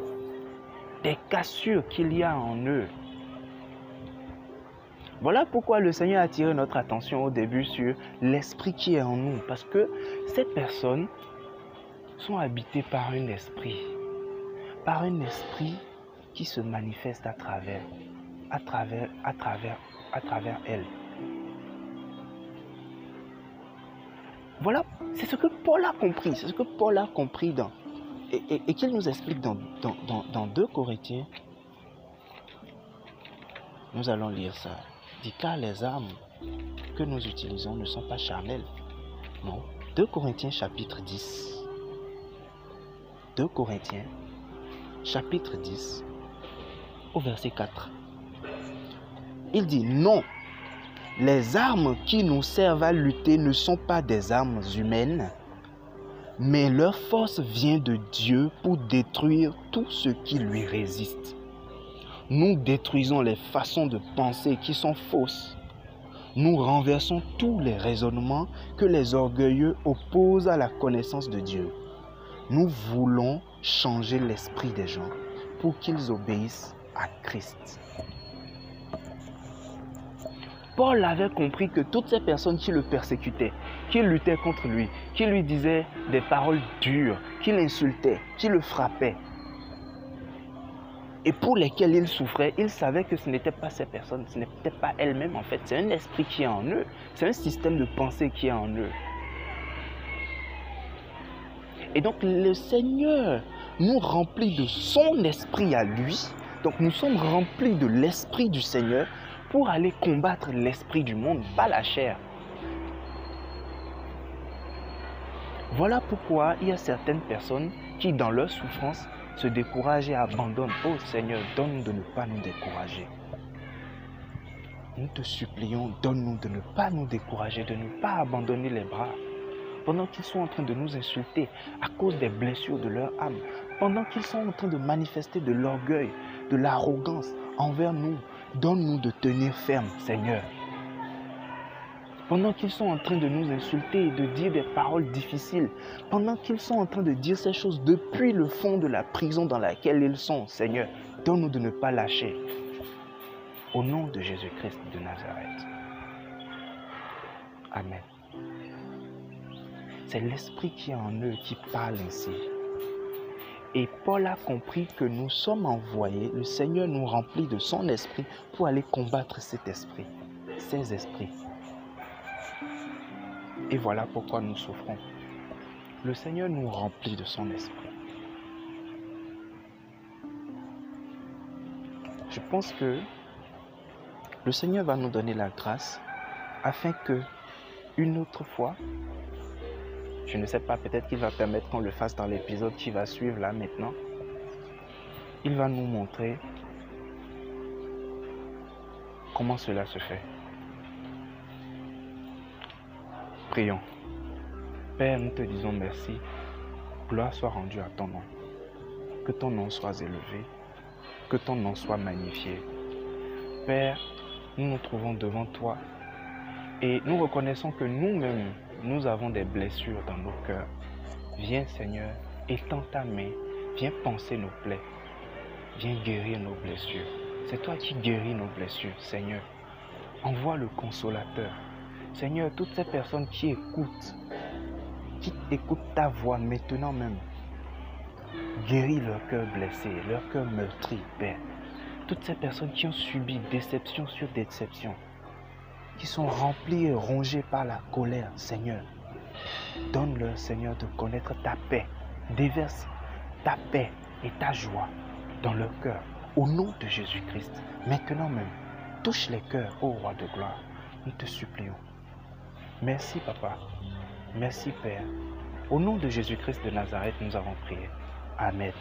des 1.03 1.17
cassures 1.31 1.89
qu'il 1.89 2.13
y 2.13 2.23
a 2.23 2.37
en 2.37 2.59
eux. 2.67 2.89
Voilà 5.23 5.47
pourquoi 5.47 5.81
le 5.81 5.91
Seigneur 5.91 6.21
a 6.21 6.25
attiré 6.25 6.53
notre 6.53 6.77
attention 6.77 7.25
au 7.25 7.31
début 7.31 7.65
sur 7.65 7.95
l'esprit 8.21 8.75
qui 8.75 8.97
est 8.97 9.03
en 9.03 9.17
nous. 9.17 9.39
Parce 9.49 9.65
que 9.65 9.91
ces 10.27 10.45
personnes 10.45 11.09
sont 12.19 12.37
habitées 12.37 12.85
par 12.91 13.13
un 13.13 13.29
esprit. 13.29 13.81
Par 14.85 15.05
un 15.05 15.23
esprit 15.23 15.77
qui 16.35 16.45
se 16.45 16.61
manifeste 16.61 17.27
à 17.27 17.33
travers, 17.33 17.81
à 18.51 18.59
travers, 18.61 19.11
à 19.25 19.33
travers, 19.33 19.79
à 20.13 20.21
travers 20.21 20.61
elles. 20.67 20.87
Voilà, 24.61 24.85
c'est 25.15 25.27
ce 25.27 25.37
que 25.37 25.47
Paul 25.65 25.85
a 25.85 25.93
compris, 25.93 26.35
c'est 26.35 26.49
ce 26.49 26.53
que 26.53 26.65
Paul 26.65 26.99
a 26.99 27.07
compris 27.07 27.53
dans, 27.53 27.71
et, 28.33 28.75
qu'il 28.75 28.93
nous 28.93 29.09
explique 29.09 29.41
dans, 29.41 29.57
dans, 29.83 30.25
dans 30.33 30.47
2 30.47 30.67
Corinthiens. 30.67 31.27
Nous 33.95 34.11
allons 34.11 34.29
lire 34.29 34.55
ça. 34.55 34.81
Dit 35.23 35.33
car 35.39 35.57
les 35.57 35.83
armes 35.83 36.09
que 36.97 37.03
nous 37.03 37.25
utilisons 37.27 37.75
ne 37.75 37.85
sont 37.85 38.03
pas 38.03 38.19
charnelles. 38.19 38.65
Non. 39.45 39.63
2 39.97 40.07
Corinthiens 40.07 40.51
chapitre 40.51 41.01
10. 41.01 41.65
2 43.37 43.49
Corinthiens 43.49 44.05
chapitre 45.05 45.57
10 45.57 46.05
au 47.15 47.21
verset 47.21 47.51
4. 47.51 47.91
Il 49.55 49.67
dit 49.67 49.85
non, 49.85 50.23
les 51.21 51.57
armes 51.57 51.97
qui 52.07 52.23
nous 52.23 52.43
servent 52.43 52.83
à 52.83 52.93
lutter 52.93 53.39
ne 53.39 53.53
sont 53.53 53.79
pas 53.79 54.03
des 54.03 54.31
armes 54.31 54.61
humaines, 54.77 55.31
mais 56.39 56.69
leur 56.69 56.97
force 56.97 57.41
vient 57.41 57.79
de 57.79 57.99
Dieu 58.13 58.51
pour 58.63 58.77
détruire 58.77 59.55
tout 59.73 59.91
ce 59.91 60.11
qui 60.11 60.39
lui 60.39 60.67
résiste. 60.67 61.35
Nous 62.31 62.57
détruisons 62.57 63.23
les 63.23 63.37
façons 63.37 63.87
de 63.87 63.99
penser 64.15 64.59
qui 64.61 64.75
sont 64.75 64.95
fausses. 64.95 65.57
Nous 66.37 66.57
renversons 66.57 67.23
tous 67.39 67.59
les 67.59 67.77
raisonnements 67.77 68.49
que 68.77 68.85
les 68.85 69.15
orgueilleux 69.15 69.77
opposent 69.87 70.47
à 70.47 70.59
la 70.59 70.69
connaissance 70.69 71.31
de 71.31 71.41
Dieu. 71.41 71.73
Nous 72.51 72.69
voulons 72.69 73.41
changer 73.63 74.19
l'esprit 74.19 74.71
des 74.73 74.87
gens 74.87 75.09
pour 75.61 75.79
qu'ils 75.79 76.13
obéissent 76.13 76.77
à 76.95 77.09
Christ. 77.23 77.81
Paul 80.79 81.05
avait 81.05 81.29
compris 81.29 81.69
que 81.69 81.81
toutes 81.81 82.07
ces 82.07 82.21
personnes 82.21 82.57
qui 82.57 82.71
le 82.71 82.83
persécutaient, 82.83 83.53
qui 83.91 84.01
luttaient 84.01 84.37
contre 84.37 84.69
lui, 84.69 84.89
qui 85.13 85.27
lui 85.27 85.43
disaient 85.43 85.85
des 86.13 86.21
paroles 86.21 86.61
dures, 86.81 87.19
qui 87.43 87.51
l'insultaient, 87.51 88.21
qui 88.37 88.47
le 88.47 88.61
frappaient, 88.61 89.17
et 91.25 91.33
pour 91.33 91.57
lesquelles 91.57 91.97
il 91.97 92.07
souffrait, 92.07 92.55
il 92.59 92.71
savait 92.71 93.03
que 93.03 93.17
ce 93.17 93.29
n'étaient 93.29 93.51
pas 93.51 93.71
ces 93.71 93.87
personnes, 93.87 94.25
ce 94.29 94.39
n'était 94.39 94.71
pas 94.71 94.93
elles-mêmes 94.99 95.35
en 95.35 95.43
fait, 95.43 95.59
c'est 95.65 95.79
un 95.79 95.91
esprit 95.91 96.25
qui 96.25 96.45
est 96.45 96.47
en 96.47 96.63
eux, 96.63 96.87
c'est 97.17 97.27
un 97.27 97.33
système 97.33 97.77
de 97.77 97.87
pensée 97.97 98.31
qui 98.31 98.47
est 98.47 98.53
en 98.53 98.69
eux. 98.69 98.93
Et 101.97 102.01
donc 102.01 102.23
le 102.23 102.55
Seigneur 102.55 103.43
nous 103.81 103.99
remplit 103.99 104.55
de 104.55 104.67
son 104.67 105.25
esprit 105.25 105.75
à 105.75 105.83
lui, 105.83 106.29
donc 106.63 106.79
nous 106.79 106.93
sommes 106.93 107.17
remplis 107.17 107.75
de 107.75 107.89
l'esprit 107.89 108.49
du 108.49 108.61
Seigneur 108.61 109.09
pour 109.51 109.69
aller 109.69 109.93
combattre 110.01 110.51
l'esprit 110.53 111.05
du 111.05 111.15
monde, 111.15 111.43
pas 111.57 111.69
la 111.69 111.83
chair. 111.83 112.17
Voilà 115.73 116.01
pourquoi 116.01 116.57
il 116.61 116.69
y 116.69 116.73
a 116.73 116.77
certaines 116.77 117.21
personnes 117.21 117.71
qui, 117.99 118.13
dans 118.13 118.31
leur 118.31 118.51
souffrance, 118.51 119.07
se 119.37 119.47
découragent 119.47 120.09
et 120.09 120.15
abandonnent. 120.15 120.73
Oh 120.85 120.99
Seigneur, 121.05 121.41
donne-nous 121.57 121.83
de 121.83 121.93
ne 121.93 122.01
pas 122.01 122.27
nous 122.27 122.41
décourager. 122.41 123.07
Nous 124.97 125.09
te 125.09 125.23
supplions, 125.23 125.93
donne-nous 126.03 126.39
de 126.39 126.49
ne 126.49 126.61
pas 126.75 126.91
nous 126.91 127.07
décourager, 127.07 127.65
de 127.65 127.75
ne 127.75 128.01
pas 128.01 128.15
abandonner 128.15 128.69
les 128.69 128.85
bras. 128.85 129.11
Pendant 129.85 130.07
qu'ils 130.07 130.25
sont 130.25 130.41
en 130.41 130.49
train 130.49 130.65
de 130.65 130.75
nous 130.75 130.97
insulter 130.97 131.49
à 131.81 131.89
cause 131.89 132.19
des 132.19 132.29
blessures 132.29 132.79
de 132.79 132.89
leur 132.89 133.13
âme, 133.21 133.39
pendant 133.79 134.05
qu'ils 134.05 134.25
sont 134.25 134.49
en 134.49 134.53
train 134.53 134.69
de 134.69 134.77
manifester 134.77 135.41
de 135.41 135.53
l'orgueil, 135.53 136.11
de 136.51 136.57
l'arrogance 136.57 137.33
envers 137.59 137.93
nous, 137.93 138.19
Donne-nous 138.55 138.99
de 138.99 139.11
tenir 139.11 139.55
ferme, 139.55 139.89
Seigneur. 140.01 140.43
Pendant 142.29 142.53
qu'ils 142.53 142.71
sont 142.71 142.87
en 142.87 142.99
train 142.99 143.17
de 143.17 143.29
nous 143.29 143.51
insulter 143.51 144.07
et 144.07 144.11
de 144.11 144.27
dire 144.35 144.53
des 144.53 144.63
paroles 144.75 145.11
difficiles, 145.13 145.71
pendant 146.11 146.37
qu'ils 146.37 146.61
sont 146.61 146.75
en 146.75 146.87
train 146.87 147.03
de 147.03 147.13
dire 147.13 147.39
ces 147.39 147.53
choses 147.53 147.81
depuis 147.85 148.33
le 148.33 148.49
fond 148.49 148.79
de 148.79 148.87
la 148.87 149.03
prison 149.03 149.47
dans 149.47 149.59
laquelle 149.59 150.03
ils 150.03 150.17
sont, 150.17 150.47
Seigneur, 150.47 150.89
donne-nous 151.25 151.49
de 151.49 151.59
ne 151.59 151.71
pas 151.71 151.91
lâcher. 151.91 152.37
Au 153.75 153.83
nom 153.83 154.07
de 154.09 154.21
Jésus-Christ 154.21 154.79
de 154.93 154.99
Nazareth. 154.99 155.67
Amen. 157.73 158.03
C'est 160.07 160.21
l'Esprit 160.21 160.71
qui 160.71 160.91
est 160.91 160.95
en 160.95 161.13
eux 161.23 161.35
qui 161.45 161.57
parle 161.71 161.97
ainsi. 162.07 162.31
Et 163.75 163.87
Paul 164.05 164.27
a 164.27 164.37
compris 164.37 164.87
que 164.97 165.05
nous 165.05 165.29
sommes 165.29 165.67
envoyés, 165.67 166.31
le 166.35 166.43
Seigneur 166.43 166.89
nous 166.89 167.05
remplit 167.05 167.47
de 167.47 167.59
son 167.59 167.89
esprit 167.89 168.25
pour 168.55 168.67
aller 168.67 168.83
combattre 168.83 169.43
cet 169.43 169.69
esprit, 169.69 170.07
ces 170.59 170.95
esprits. 170.95 171.29
Et 173.71 173.77
voilà 173.77 174.07
pourquoi 174.07 174.41
nous 174.41 174.57
souffrons. 174.57 174.97
Le 176.03 176.15
Seigneur 176.15 176.49
nous 176.49 176.69
remplit 176.69 177.17
de 177.17 177.25
son 177.25 177.51
esprit. 177.51 177.91
Je 182.31 182.41
pense 182.51 182.73
que 182.73 183.01
le 184.47 184.53
Seigneur 184.53 184.85
va 184.85 184.97
nous 184.97 185.11
donner 185.11 185.35
la 185.35 185.51
grâce 185.51 186.01
afin 186.63 186.93
que 186.93 187.21
une 187.99 188.17
autre 188.17 188.45
fois 188.45 188.77
je 190.29 190.37
ne 190.37 190.45
sais 190.45 190.61
pas, 190.61 190.77
peut-être 190.77 191.09
qu'il 191.09 191.17
va 191.17 191.31
permettre 191.31 191.71
qu'on 191.71 191.81
le 191.81 191.91
fasse 191.91 192.15
dans 192.15 192.27
l'épisode 192.27 192.77
qui 192.77 192.91
va 192.91 193.07
suivre 193.07 193.39
là 193.39 193.51
maintenant. 193.51 193.95
Il 195.43 195.57
va 195.57 195.69
nous 195.69 195.87
montrer 195.87 196.39
comment 199.35 199.57
cela 199.57 199.87
se 199.87 199.99
fait. 199.99 200.21
Prions. 203.49 203.81
Père, 204.99 205.19
nous 205.19 205.31
te 205.31 205.41
disons 205.41 205.73
merci. 205.73 206.19
Gloire 207.09 207.33
soit 207.33 207.49
rendue 207.49 207.81
à 207.81 207.89
ton 207.97 208.09
nom. 208.09 208.23
Que 209.25 209.33
ton 209.33 209.51
nom 209.51 209.71
soit 209.71 209.99
élevé. 210.03 210.45
Que 211.31 211.39
ton 211.39 211.57
nom 211.57 211.75
soit 211.75 211.97
magnifié. 211.97 212.61
Père, 213.67 213.99
nous 214.59 214.67
nous 214.67 214.79
trouvons 214.79 215.15
devant 215.15 215.47
toi 215.47 215.79
et 216.83 217.01
nous 217.07 217.17
reconnaissons 217.17 217.73
que 217.73 217.85
nous-mêmes, 217.85 218.53
nous 218.83 219.07
avons 219.07 219.31
des 219.31 219.45
blessures 219.45 220.03
dans 220.07 220.17
nos 220.17 220.33
cœurs. 220.47 220.67
Viens 221.39 221.67
Seigneur, 221.67 222.11
étends 222.49 222.85
ta 222.93 223.05
main, 223.05 223.31
viens 223.77 223.93
penser 224.05 224.37
nos 224.37 224.51
plaies, 224.63 224.81
viens 225.79 225.97
guérir 226.05 226.39
nos 226.39 226.55
blessures. 226.55 227.07
C'est 227.47 227.63
toi 227.63 227.77
qui 227.77 227.95
guéris 227.95 228.35
nos 228.35 228.47
blessures, 228.57 228.99
Seigneur. 229.01 229.43
Envoie 230.23 230.57
le 230.57 230.69
consolateur. 230.69 231.51
Seigneur, 232.13 232.51
toutes 232.57 232.73
ces 232.75 232.85
personnes 232.85 233.27
qui 233.29 233.51
écoutent, 233.51 234.15
qui 235.21 235.33
écoutent 235.51 235.95
ta 235.95 236.09
voix 236.09 236.39
maintenant 236.39 236.93
même, 236.93 237.17
guéris 238.69 239.01
leur 239.01 239.27
cœur 239.29 239.47
blessé, 239.55 239.91
leur 240.09 240.29
cœur 240.31 240.45
meurtri, 240.45 240.99
Père. 241.19 241.39
Toutes 242.07 242.23
ces 242.25 242.35
personnes 242.35 242.73
qui 242.73 242.87
ont 242.87 242.93
subi 242.93 243.39
déception 243.51 244.07
sur 244.07 244.29
déception, 244.29 244.95
qui 245.99 246.07
sont 246.07 246.27
remplis 246.27 246.87
et 246.87 246.95
rongés 246.95 247.45
par 247.51 247.65
la 247.65 247.81
colère, 247.93 248.31
Seigneur. 248.37 248.83
Donne-leur, 249.93 250.39
Seigneur, 250.39 250.77
de 250.77 250.87
connaître 250.97 251.35
ta 251.43 251.57
paix. 251.69 251.87
Déverse 252.37 252.87
ta 253.45 253.57
paix 253.73 253.91
et 254.25 254.31
ta 254.39 254.53
joie 254.53 254.89
dans 255.43 255.55
leur 255.55 255.71
cœur. 255.81 256.03
Au 256.37 256.47
nom 256.47 256.75
de 256.81 256.87
Jésus-Christ, 256.87 257.53
maintenant 257.87 258.29
même, 258.29 258.51
touche 259.03 259.29
les 259.31 259.41
cœurs, 259.51 259.77
ô 259.83 259.91
roi 259.91 260.15
de 260.15 260.27
gloire. 260.35 260.61
Nous 261.07 261.13
te 261.13 261.27
supplions. 261.27 261.75
Merci, 262.83 263.19
Papa. 263.21 263.57
Merci, 264.35 264.73
Père. 264.83 265.05
Au 265.71 265.81
nom 265.81 265.97
de 265.97 266.09
Jésus-Christ 266.09 266.65
de 266.65 266.71
Nazareth, 266.71 267.15
nous 267.21 267.35
avons 267.35 267.55
prié. 267.67 267.89
Amen. 268.39 268.73